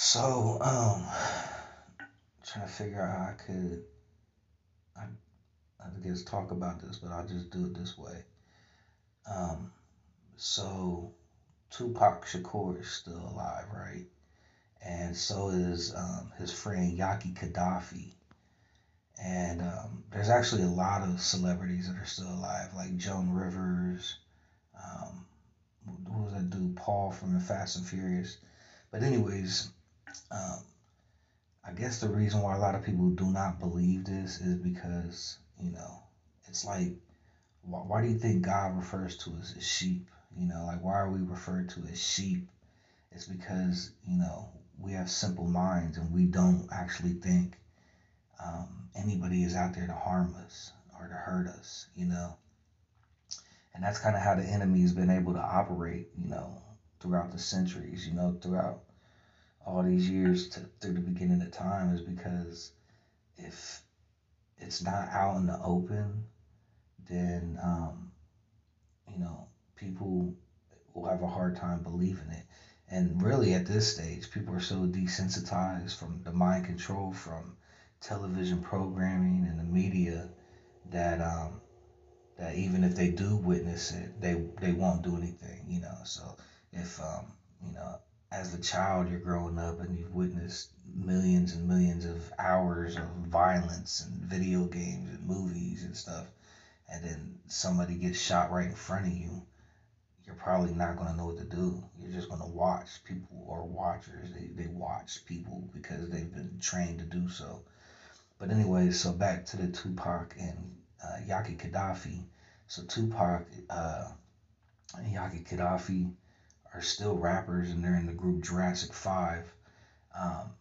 So, 0.00 0.58
um, 0.60 1.04
trying 2.46 2.64
to 2.64 2.72
figure 2.72 3.02
out 3.02 3.18
how 3.18 3.30
I 3.30 3.32
could, 3.32 3.82
I, 4.96 5.02
I 5.80 5.88
guess, 6.00 6.22
talk 6.22 6.52
about 6.52 6.80
this, 6.80 6.98
but 6.98 7.10
I'll 7.10 7.26
just 7.26 7.50
do 7.50 7.64
it 7.64 7.76
this 7.76 7.98
way. 7.98 8.22
Um, 9.28 9.72
so, 10.36 11.14
Tupac 11.70 12.26
Shakur 12.26 12.80
is 12.80 12.86
still 12.86 13.28
alive, 13.28 13.64
right? 13.74 14.06
And 14.80 15.16
so 15.16 15.48
is 15.48 15.92
um, 15.92 16.30
his 16.38 16.52
friend 16.52 16.96
Yaki 16.96 17.34
Kadafi. 17.34 18.12
And 19.20 19.60
um, 19.62 20.04
there's 20.12 20.30
actually 20.30 20.62
a 20.62 20.68
lot 20.68 21.02
of 21.02 21.20
celebrities 21.20 21.88
that 21.88 22.00
are 22.00 22.06
still 22.06 22.32
alive, 22.32 22.72
like 22.72 22.96
Joan 22.96 23.30
Rivers. 23.30 24.14
Um, 24.80 25.26
who 26.06 26.22
was 26.22 26.34
that 26.34 26.50
dude? 26.50 26.76
Paul 26.76 27.10
from 27.10 27.34
the 27.34 27.40
Fast 27.40 27.74
and 27.74 27.84
Furious. 27.84 28.38
But 28.92 29.02
anyways, 29.02 29.72
um, 30.30 30.64
I 31.64 31.72
guess 31.72 32.00
the 32.00 32.08
reason 32.08 32.42
why 32.42 32.54
a 32.54 32.58
lot 32.58 32.74
of 32.74 32.84
people 32.84 33.10
do 33.10 33.26
not 33.26 33.58
believe 33.58 34.04
this 34.04 34.40
is 34.40 34.56
because 34.56 35.36
you 35.58 35.70
know 35.70 36.02
it's 36.46 36.64
like 36.64 36.92
why, 37.62 37.80
why 37.80 38.02
do 38.02 38.08
you 38.08 38.18
think 38.18 38.42
God 38.42 38.76
refers 38.76 39.16
to 39.18 39.36
us 39.40 39.54
as 39.56 39.66
sheep? 39.66 40.08
You 40.36 40.46
know, 40.46 40.64
like 40.64 40.80
why 40.82 40.94
are 40.94 41.10
we 41.10 41.20
referred 41.20 41.68
to 41.70 41.86
as 41.90 42.00
sheep? 42.00 42.48
It's 43.10 43.26
because 43.26 43.90
you 44.06 44.16
know 44.16 44.48
we 44.78 44.92
have 44.92 45.10
simple 45.10 45.46
minds 45.46 45.98
and 45.98 46.12
we 46.12 46.24
don't 46.24 46.68
actually 46.72 47.14
think 47.14 47.58
um, 48.42 48.88
anybody 48.94 49.42
is 49.42 49.56
out 49.56 49.74
there 49.74 49.86
to 49.86 49.94
harm 49.94 50.36
us 50.44 50.72
or 50.98 51.08
to 51.08 51.14
hurt 51.14 51.48
us. 51.48 51.86
You 51.94 52.06
know, 52.06 52.36
and 53.74 53.82
that's 53.82 53.98
kind 53.98 54.16
of 54.16 54.22
how 54.22 54.34
the 54.34 54.44
enemy 54.44 54.80
has 54.82 54.92
been 54.92 55.10
able 55.10 55.34
to 55.34 55.40
operate. 55.40 56.08
You 56.16 56.30
know, 56.30 56.62
throughout 57.00 57.32
the 57.32 57.38
centuries. 57.38 58.06
You 58.06 58.14
know, 58.14 58.36
throughout 58.40 58.80
all 59.68 59.82
these 59.82 60.08
years 60.08 60.48
to, 60.50 60.60
through 60.80 60.94
the 60.94 61.00
beginning 61.00 61.42
of 61.42 61.50
time 61.50 61.94
is 61.94 62.00
because 62.00 62.72
if 63.36 63.82
it's 64.56 64.82
not 64.82 65.08
out 65.10 65.36
in 65.36 65.46
the 65.46 65.60
open, 65.62 66.24
then 67.08 67.58
um, 67.62 68.10
you 69.06 69.18
know 69.18 69.48
people 69.76 70.32
will 70.94 71.08
have 71.08 71.22
a 71.22 71.28
hard 71.28 71.56
time 71.56 71.82
believing 71.82 72.30
it. 72.30 72.44
And 72.90 73.22
really, 73.22 73.52
at 73.52 73.66
this 73.66 73.92
stage, 73.92 74.30
people 74.30 74.54
are 74.54 74.60
so 74.60 74.86
desensitized 74.86 75.94
from 75.96 76.22
the 76.24 76.32
mind 76.32 76.64
control 76.64 77.12
from 77.12 77.54
television 78.00 78.62
programming 78.62 79.44
and 79.46 79.58
the 79.58 79.64
media 79.64 80.28
that 80.90 81.20
um, 81.20 81.60
that 82.36 82.54
even 82.54 82.84
if 82.84 82.94
they 82.94 83.10
do 83.10 83.36
witness 83.36 83.90
it, 83.90 84.18
they 84.20 84.34
they 84.60 84.72
won't 84.72 85.02
do 85.02 85.16
anything. 85.16 85.64
You 85.68 85.80
know, 85.80 85.98
so 86.04 86.36
if 86.72 87.00
um, 87.00 87.32
you 87.62 87.72
know 87.72 87.98
as 88.30 88.52
a 88.54 88.58
child 88.58 89.08
you're 89.08 89.18
growing 89.20 89.58
up 89.58 89.80
and 89.80 89.96
you've 89.96 90.14
witnessed 90.14 90.70
millions 90.84 91.52
and 91.52 91.66
millions 91.66 92.04
of 92.04 92.32
hours 92.38 92.96
of 92.96 93.08
violence 93.08 94.00
and 94.00 94.24
video 94.24 94.64
games 94.66 95.08
and 95.10 95.26
movies 95.26 95.84
and 95.84 95.96
stuff 95.96 96.26
and 96.88 97.04
then 97.04 97.38
somebody 97.46 97.94
gets 97.96 98.18
shot 98.20 98.50
right 98.50 98.68
in 98.68 98.74
front 98.74 99.06
of 99.06 99.12
you 99.12 99.42
you're 100.28 100.36
probably 100.36 100.74
not 100.74 100.96
going 100.96 101.08
to 101.08 101.16
know 101.16 101.24
what 101.24 101.38
to 101.38 101.44
do. 101.44 101.82
You're 101.98 102.12
just 102.12 102.28
going 102.28 102.42
to 102.42 102.46
watch. 102.46 103.02
People 103.02 103.42
or 103.46 103.62
watchers. 103.64 104.30
They, 104.30 104.48
they 104.54 104.66
watch 104.66 105.24
people 105.24 105.66
because 105.72 106.10
they've 106.10 106.30
been 106.30 106.58
trained 106.60 106.98
to 106.98 107.06
do 107.06 107.30
so. 107.30 107.62
But 108.38 108.50
anyway 108.50 108.90
so 108.90 109.10
back 109.10 109.46
to 109.46 109.56
the 109.56 109.68
tupac 109.68 110.34
and 110.38 110.76
uh, 111.02 111.16
yaki 111.26 111.56
kadafi 111.56 112.26
so 112.66 112.82
tupac 112.82 113.46
uh, 113.70 114.04
and 114.96 115.14
yaki 115.16 115.42
kadafi 115.42 116.10
are 116.78 116.82
still 116.82 117.18
rappers 117.18 117.70
and 117.70 117.84
they're 117.84 117.96
in 117.96 118.06
the 118.06 118.12
group 118.12 118.42
Jurassic 118.42 118.92
Five. 118.92 119.52
Um, 120.14 120.52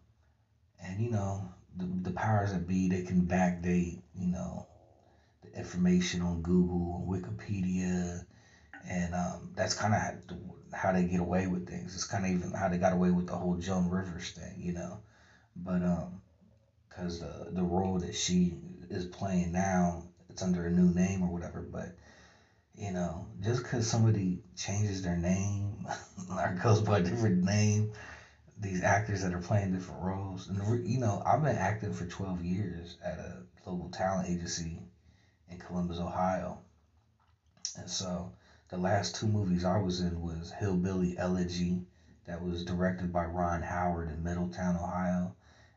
and 0.83 0.99
you 0.99 1.09
know, 1.09 1.47
the, 1.75 1.85
the 1.85 2.11
powers 2.11 2.51
that 2.51 2.67
be, 2.67 2.87
they 2.87 3.01
can 3.01 3.23
backdate, 3.23 4.01
you 4.15 4.27
know, 4.27 4.65
the 5.41 5.55
information 5.57 6.21
on 6.21 6.41
Google, 6.41 7.05
Wikipedia, 7.07 8.23
and 8.87 9.13
um, 9.13 9.51
that's 9.55 9.73
kind 9.73 9.93
of 9.93 9.99
how, 9.99 10.13
how, 10.73 10.91
they 10.91 11.03
get 11.03 11.19
away 11.19 11.47
with 11.47 11.67
things. 11.67 11.93
It's 11.93 12.03
kind 12.03 12.25
of 12.25 12.31
even 12.31 12.51
how 12.51 12.67
they 12.67 12.77
got 12.77 12.93
away 12.93 13.11
with 13.11 13.27
the 13.27 13.35
whole 13.35 13.55
Joan 13.55 13.89
Rivers 13.89 14.31
thing, 14.31 14.55
you 14.57 14.73
know. 14.73 14.99
But 15.55 15.83
um, 15.83 16.21
because 16.89 17.19
the 17.19 17.47
the 17.51 17.63
role 17.63 17.99
that 17.99 18.15
she 18.15 18.55
is 18.89 19.05
playing 19.05 19.51
now, 19.51 20.03
it's 20.29 20.41
under 20.41 20.65
a 20.65 20.71
new 20.71 20.91
name 20.91 21.21
or 21.23 21.27
whatever. 21.27 21.61
But 21.61 21.95
you 22.77 22.91
know, 22.91 23.25
just 23.41 23.63
because 23.63 23.89
somebody 23.89 24.39
changes 24.55 25.01
their 25.01 25.17
name 25.17 25.87
or 26.29 26.51
goes 26.51 26.79
by 26.79 26.99
a 26.99 27.01
different 27.01 27.43
name, 27.43 27.91
these 28.57 28.83
actors 28.83 29.21
that 29.21 29.33
are 29.33 29.39
playing 29.39 29.71
different 29.71 30.01
roles, 30.01 30.47
and 30.47 30.87
you 30.87 30.99
know, 30.99 31.21
I've 31.25 31.41
been 31.41 31.57
acting 31.57 31.91
for 31.91 32.05
12 32.05 32.41
years 32.41 32.95
at 33.03 33.17
a 33.19 33.43
global 33.63 33.89
talent 33.89 34.29
agency 34.29 34.81
in 35.49 35.57
Columbus, 35.57 35.99
Ohio, 35.99 36.59
and 37.77 37.89
so 37.89 38.31
the 38.69 38.77
last 38.77 39.15
two 39.15 39.27
movies 39.27 39.65
I 39.65 39.77
was 39.77 39.99
in 39.99 40.21
was 40.21 40.51
Hillbilly 40.51 41.17
Elegy, 41.17 41.81
that 42.27 42.41
was 42.41 42.63
directed 42.63 43.11
by 43.11 43.23
Ron 43.23 43.61
Howard 43.61 44.09
in 44.09 44.21
Middletown, 44.21 44.75
Ohio, 44.75 45.31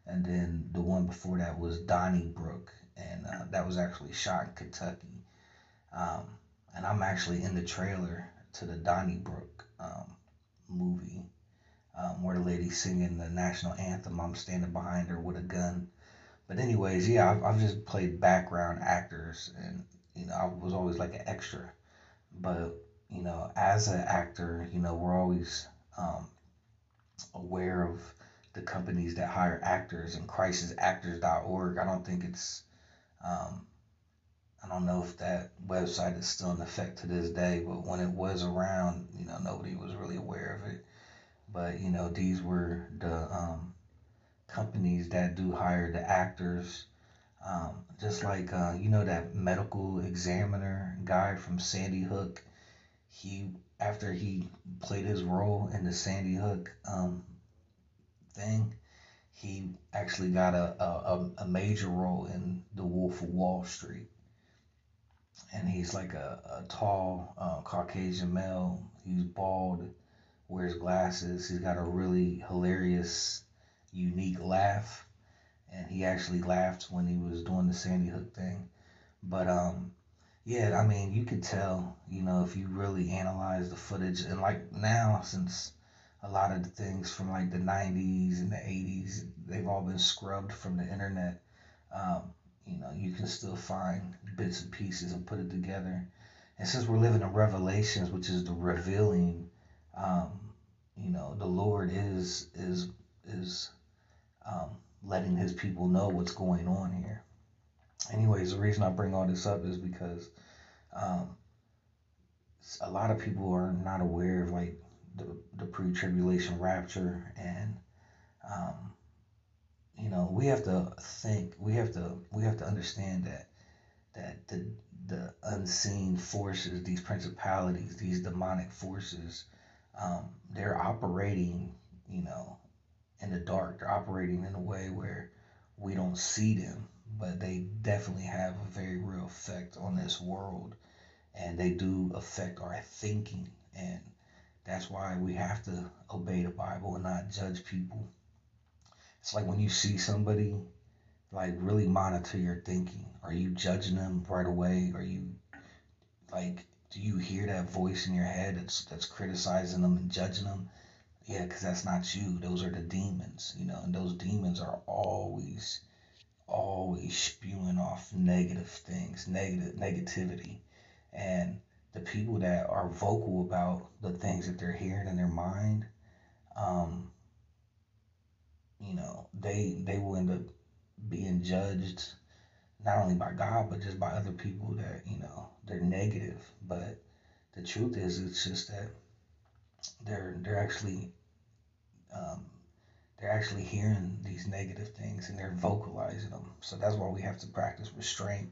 and 0.07 0.25
then 0.25 0.69
the 0.73 0.81
one 0.81 1.07
before 1.07 1.39
that 1.39 1.57
was 1.57 1.79
Donnie 1.79 2.25
Donnybrook, 2.25 2.73
and 2.97 3.25
uh, 3.27 3.45
that 3.51 3.65
was 3.65 3.77
actually 3.79 4.13
shot 4.13 4.47
in 4.47 4.51
Kentucky. 4.55 5.23
Um, 5.93 6.37
and 6.75 6.87
I'm 6.87 7.03
actually 7.03 7.43
in 7.43 7.55
the 7.55 7.63
trailer 7.63 8.29
to 8.55 8.65
the 8.65 8.77
Donnybrook 8.77 9.65
um, 9.79 10.15
movie 10.69 11.25
um, 11.95 12.23
where 12.23 12.37
the 12.37 12.41
lady's 12.43 12.79
singing 12.79 13.19
the 13.19 13.29
national 13.29 13.75
anthem. 13.75 14.21
I'm 14.21 14.35
standing 14.35 14.73
behind 14.73 15.09
her 15.09 15.19
with 15.19 15.37
a 15.37 15.43
gun. 15.43 15.87
But 16.47 16.59
anyways, 16.59 17.07
yeah, 17.09 17.31
I've, 17.31 17.43
I've 17.45 17.59
just 17.61 17.85
played 17.85 18.21
background 18.21 18.81
actors, 18.83 19.51
and 19.57 19.85
you 20.15 20.27
know, 20.27 20.35
I 20.35 20.45
was 20.47 20.73
always 20.73 20.99
like 20.99 21.15
an 21.15 21.23
extra. 21.27 21.71
But 22.33 22.77
you 23.09 23.23
know, 23.23 23.51
as 23.57 23.89
an 23.89 24.01
actor, 24.01 24.69
you 24.71 24.81
know, 24.81 24.95
we're 24.95 25.19
always 25.19 25.67
um, 25.97 26.29
aware 27.35 27.83
of 27.83 28.01
the 28.53 28.63
companies 28.63 29.15
that 29.15 29.29
hire 29.29 29.61
actors 29.63 30.15
and 30.15 30.27
crisisactors.org. 30.27 31.79
I 31.79 31.85
don't 31.85 32.05
think 32.05 32.25
it's 32.25 32.63
um, 33.25 33.65
I 34.63 34.69
don't 34.69 34.87
know 34.87 35.03
if 35.03 35.17
that 35.19 35.51
website 35.67 36.17
is 36.19 36.27
still 36.27 36.51
in 36.51 36.63
effect 36.63 36.99
to 37.01 37.07
this 37.07 37.29
day, 37.29 37.61
but 37.61 37.85
when 37.87 38.01
it 38.01 38.11
was 38.11 38.43
around, 38.43 39.09
you 39.13 39.27
know, 39.27 39.37
nobody 39.39 39.75
was 39.75 39.95
really 39.95 40.17
aware 40.17 40.55
of 40.55 40.65
it. 40.65 40.83
But 41.49 41.79
you 41.81 41.91
know, 41.91 42.09
these 42.09 42.43
were 42.43 42.87
the 42.99 43.33
um, 43.35 43.73
companies 44.49 45.09
that 45.11 45.35
do 45.37 45.53
hire 45.53 45.91
the 45.91 46.09
actors. 46.09 46.85
Um, 47.45 47.85
just 47.99 48.25
like 48.25 48.53
uh, 48.53 48.75
you 48.77 48.89
know 48.91 49.05
that 49.05 49.35
medical 49.35 50.01
examiner 50.01 50.97
guy 51.05 51.37
from 51.37 51.59
Sandy 51.59 52.03
Hook, 52.03 52.43
he 53.11 53.53
after 53.81 54.13
he 54.13 54.49
played 54.81 55.07
his 55.07 55.23
role 55.23 55.69
in 55.69 55.85
the 55.85 55.93
Sandy 55.93 56.35
Hook 56.35 56.73
um, 56.87 57.23
thing, 58.35 58.75
he 59.33 59.71
actually 59.95 60.31
got 60.31 60.55
a, 60.55 60.75
a, 60.83 61.31
a 61.39 61.47
major 61.47 61.89
role 61.89 62.27
in 62.27 62.63
The 62.75 62.85
Wolf 62.85 63.23
of 63.23 63.29
Wall 63.31 63.65
Street 63.65 64.10
and 65.53 65.69
he's 65.69 65.95
like 65.95 66.15
a, 66.15 66.41
a 66.61 66.63
tall 66.69 67.35
uh, 67.39 67.61
Caucasian 67.63 68.33
male. 68.33 68.83
He's 69.05 69.23
bald, 69.23 69.89
wears 70.49 70.75
glasses. 70.75 71.49
He's 71.49 71.59
got 71.59 71.77
a 71.77 71.83
really 71.83 72.45
hilarious, 72.49 73.43
unique 73.93 74.41
laugh, 74.41 75.07
and 75.73 75.87
he 75.87 76.05
actually 76.05 76.43
laughed 76.43 76.91
when 76.91 77.07
he 77.07 77.17
was 77.17 77.43
doing 77.43 77.67
the 77.67 77.75
Sandy 77.75 78.09
Hook 78.09 78.35
thing. 78.35 78.69
But 79.23 79.49
um, 79.49 79.93
yeah, 80.45 80.79
I 80.79 80.87
mean, 80.87 81.13
you 81.13 81.25
could 81.25 81.43
tell, 81.43 81.97
you 82.09 82.23
know, 82.23 82.43
if 82.43 82.57
you 82.57 82.69
really 82.69 83.11
analyze 83.11 83.69
the 83.69 83.77
footage, 83.77 84.23
and 84.23 84.41
like 84.41 84.73
now, 84.73 85.21
since 85.23 85.73
a 86.23 86.29
lot 86.29 86.53
of 86.53 86.63
the 86.63 86.69
things 86.71 87.11
from 87.11 87.31
like 87.31 87.51
the 87.51 87.59
90s 87.59 88.41
and 88.41 88.53
the 88.53 88.57
80s, 88.57 89.27
they've 89.47 89.67
all 89.67 89.83
been 89.83 89.99
scrubbed 89.99 90.53
from 90.53 90.77
the 90.77 90.87
internet. 90.87 91.41
Um, 91.93 92.33
you 92.71 92.79
know, 92.79 92.91
you 92.93 93.13
can 93.13 93.27
still 93.27 93.57
find 93.57 94.15
bits 94.37 94.61
and 94.61 94.71
pieces 94.71 95.13
and 95.13 95.27
put 95.27 95.41
it 95.41 95.51
together. 95.51 96.07
And 96.59 96.69
since 96.69 96.87
we're 96.87 96.99
living 96.99 97.23
in 97.23 97.33
Revelations, 97.33 98.11
which 98.11 98.29
is 98.29 98.45
the 98.45 98.53
revealing, 98.53 99.49
um, 99.95 100.53
you 100.97 101.11
know, 101.11 101.35
the 101.35 101.47
Lord 101.47 101.91
is 101.91 102.47
is 102.55 102.87
is 103.25 103.71
um, 104.47 104.77
letting 105.03 105.37
His 105.37 105.53
people 105.53 105.89
know 105.89 106.09
what's 106.09 106.33
going 106.33 106.69
on 106.69 106.93
here. 106.93 107.23
Anyways, 108.13 108.51
the 108.51 108.59
reason 108.59 108.83
I 108.83 108.91
bring 108.91 109.15
all 109.15 109.27
this 109.27 109.47
up 109.47 109.65
is 109.65 109.77
because 109.77 110.29
um, 110.93 111.37
a 112.81 112.91
lot 112.91 113.11
of 113.11 113.19
people 113.19 113.53
are 113.55 113.73
not 113.73 114.01
aware 114.01 114.43
of 114.43 114.51
like 114.51 114.75
the 115.17 115.37
the 115.55 115.65
pre-tribulation 115.65 116.61
rapture 116.61 117.33
and 117.37 117.77
um, 118.49 118.93
you 120.01 120.09
know 120.11 120.29
we 120.31 120.47
have 120.47 120.65
to 120.65 120.93
think 121.01 121.55
we 121.59 121.75
have 121.75 121.93
to 121.93 122.19
we 122.31 122.45
have 122.45 122.57
to 122.57 122.65
understand 122.67 123.25
that 123.25 123.49
that 124.15 124.49
the 124.49 124.67
the 125.07 125.35
unseen 125.43 126.17
forces 126.17 126.83
these 126.83 127.01
principalities 127.01 127.97
these 127.97 128.23
demonic 128.23 128.71
forces 128.73 129.45
um, 129.99 130.31
they're 130.51 130.81
operating 130.81 131.75
you 132.09 132.23
know 132.23 132.59
in 133.21 133.31
the 133.31 133.39
dark. 133.39 133.79
They're 133.79 133.91
operating 133.91 134.45
in 134.45 134.55
a 134.55 134.61
way 134.61 134.89
where 134.89 135.31
we 135.77 135.95
don't 135.95 136.17
see 136.19 136.55
them, 136.55 136.89
but 137.19 137.39
they 137.41 137.59
definitely 137.83 138.25
have 138.25 138.55
a 138.55 138.65
very 138.71 138.97
real 138.97 139.27
effect 139.27 139.77
on 139.77 139.97
this 139.97 140.21
world. 140.21 140.75
And 141.35 141.59
they 141.59 141.71
do 141.71 142.13
affect 142.15 142.61
our 142.61 142.81
thinking. 142.83 143.51
And 143.75 144.01
that's 144.65 144.91
why 144.91 145.17
we 145.17 145.35
have 145.35 145.63
to 145.65 145.85
obey 146.13 146.43
the 146.43 146.51
Bible 146.51 146.95
and 146.95 147.05
not 147.05 147.31
judge 147.31 147.65
people. 147.65 148.11
It's 149.21 149.35
like 149.35 149.47
when 149.47 149.61
you 149.61 149.69
see 149.69 149.99
somebody, 149.99 150.57
like 151.31 151.55
really 151.59 151.87
monitor 151.87 152.39
your 152.39 152.57
thinking. 152.57 153.07
Are 153.23 153.33
you 153.33 153.51
judging 153.51 153.97
them 153.97 154.25
right 154.29 154.47
away? 154.47 154.93
Are 154.95 155.03
you 155.03 155.35
like, 156.33 156.65
do 156.91 157.01
you 157.01 157.19
hear 157.19 157.47
that 157.47 157.71
voice 157.71 158.07
in 158.07 158.15
your 158.15 158.25
head 158.25 158.57
that's 158.57 158.85
that's 158.87 159.05
criticizing 159.05 159.83
them 159.83 159.97
and 159.97 160.11
judging 160.11 160.45
them? 160.45 160.69
Yeah, 161.27 161.45
because 161.45 161.61
that's 161.61 161.85
not 161.85 162.15
you. 162.15 162.39
Those 162.39 162.63
are 162.65 162.71
the 162.71 162.81
demons, 162.81 163.53
you 163.57 163.67
know, 163.67 163.81
and 163.85 163.95
those 163.95 164.15
demons 164.15 164.59
are 164.59 164.81
always, 164.87 165.81
always 166.49 167.17
spewing 167.17 167.79
off 167.79 168.13
negative 168.13 168.69
things, 168.69 169.29
negative 169.29 169.75
negativity, 169.75 170.57
and 171.13 171.61
the 171.93 172.01
people 172.01 172.39
that 172.39 172.69
are 172.69 172.89
vocal 172.89 173.43
about 173.43 173.87
the 174.01 174.13
things 174.13 174.47
that 174.47 174.59
they're 174.59 174.73
hearing 174.73 175.09
in 175.09 175.17
their 175.17 175.29
mind, 175.29 175.85
um, 176.57 177.11
you 178.81 178.95
know, 178.95 179.27
they 179.35 179.77
they 179.85 179.99
will 179.99 180.17
end 180.17 180.31
up 180.31 180.41
being 181.09 181.43
judged 181.43 182.15
not 182.83 182.99
only 182.99 183.15
by 183.15 183.33
God 183.33 183.69
but 183.69 183.81
just 183.81 183.99
by 183.99 184.09
other 184.09 184.33
people 184.33 184.75
that 184.75 185.03
you 185.07 185.19
know 185.19 185.49
they're 185.65 185.81
negative. 185.81 186.43
But 186.63 186.97
the 187.53 187.63
truth 187.63 187.97
is, 187.97 188.19
it's 188.19 188.43
just 188.43 188.69
that 188.69 188.89
they're 190.03 190.35
they're 190.39 190.63
actually 190.63 191.11
um, 192.13 192.47
they're 193.19 193.33
actually 193.33 193.65
hearing 193.65 194.19
these 194.23 194.47
negative 194.47 194.89
things 194.89 195.29
and 195.29 195.39
they're 195.39 195.51
vocalizing 195.51 196.31
them. 196.31 196.51
So 196.61 196.77
that's 196.77 196.95
why 196.95 197.09
we 197.09 197.21
have 197.23 197.39
to 197.39 197.47
practice 197.47 197.91
restraint. 197.95 198.51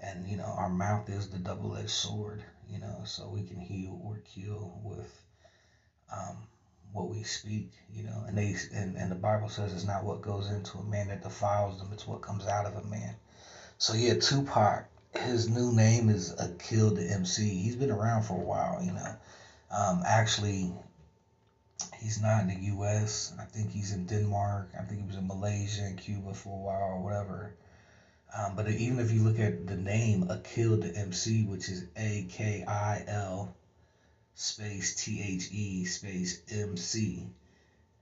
And 0.00 0.28
you 0.28 0.36
know, 0.36 0.52
our 0.56 0.68
mouth 0.68 1.08
is 1.08 1.30
the 1.30 1.38
double-edged 1.38 1.88
sword. 1.88 2.42
You 2.68 2.80
know, 2.80 3.02
so 3.04 3.28
we 3.28 3.42
can 3.42 3.60
heal 3.60 3.98
or 4.02 4.18
kill 4.24 4.78
with 4.82 5.22
um, 6.12 6.46
what 6.94 7.10
we 7.10 7.22
speak. 7.22 7.70
You 7.92 8.04
know, 8.04 8.24
and 8.26 8.38
they 8.38 8.56
and, 8.74 8.96
and 8.96 9.10
the 9.10 9.16
Bible 9.16 9.50
says 9.50 9.74
it's 9.74 9.84
not 9.84 10.04
what 10.04 10.22
goes 10.22 10.48
into 10.48 10.78
a 10.78 10.84
man 10.84 11.08
that 11.08 11.22
defiles 11.22 11.78
them; 11.78 11.92
it's 11.92 12.06
what 12.06 12.22
comes 12.22 12.46
out 12.46 12.66
of 12.66 12.76
a 12.76 12.82
man. 12.82 13.14
So 13.78 13.92
yeah, 13.92 14.14
Tupac. 14.14 14.86
His 15.12 15.48
new 15.48 15.70
name 15.70 16.08
is 16.08 16.32
Akil 16.40 16.90
the 16.94 17.08
MC. 17.08 17.62
He's 17.62 17.76
been 17.76 17.92
around 17.92 18.22
for 18.22 18.34
a 18.34 18.44
while. 18.44 18.82
You 18.82 18.92
know, 18.92 19.16
um, 19.70 20.02
actually 20.04 20.72
He's 22.04 22.20
not 22.20 22.42
in 22.42 22.48
the 22.48 22.66
U.S. 22.66 23.32
I 23.40 23.44
think 23.44 23.70
he's 23.70 23.90
in 23.90 24.04
Denmark. 24.04 24.70
I 24.78 24.82
think 24.82 25.00
he 25.00 25.06
was 25.06 25.16
in 25.16 25.26
Malaysia 25.26 25.84
and 25.84 25.96
Cuba 25.96 26.34
for 26.34 26.50
a 26.50 26.60
while 26.60 26.82
or 26.82 27.00
whatever. 27.00 27.54
Um, 28.32 28.56
but 28.56 28.68
even 28.68 29.00
if 29.00 29.10
you 29.10 29.22
look 29.22 29.38
at 29.38 29.66
the 29.66 29.76
name 29.76 30.30
Akil 30.30 30.76
the 30.76 30.94
MC, 30.94 31.44
which 31.44 31.68
is 31.70 31.86
A 31.96 32.26
K 32.28 32.62
I 32.66 33.04
L 33.06 33.56
space 34.34 34.94
T 34.94 35.22
H 35.22 35.48
E 35.50 35.84
space 35.84 36.40
M 36.50 36.76
C, 36.76 37.28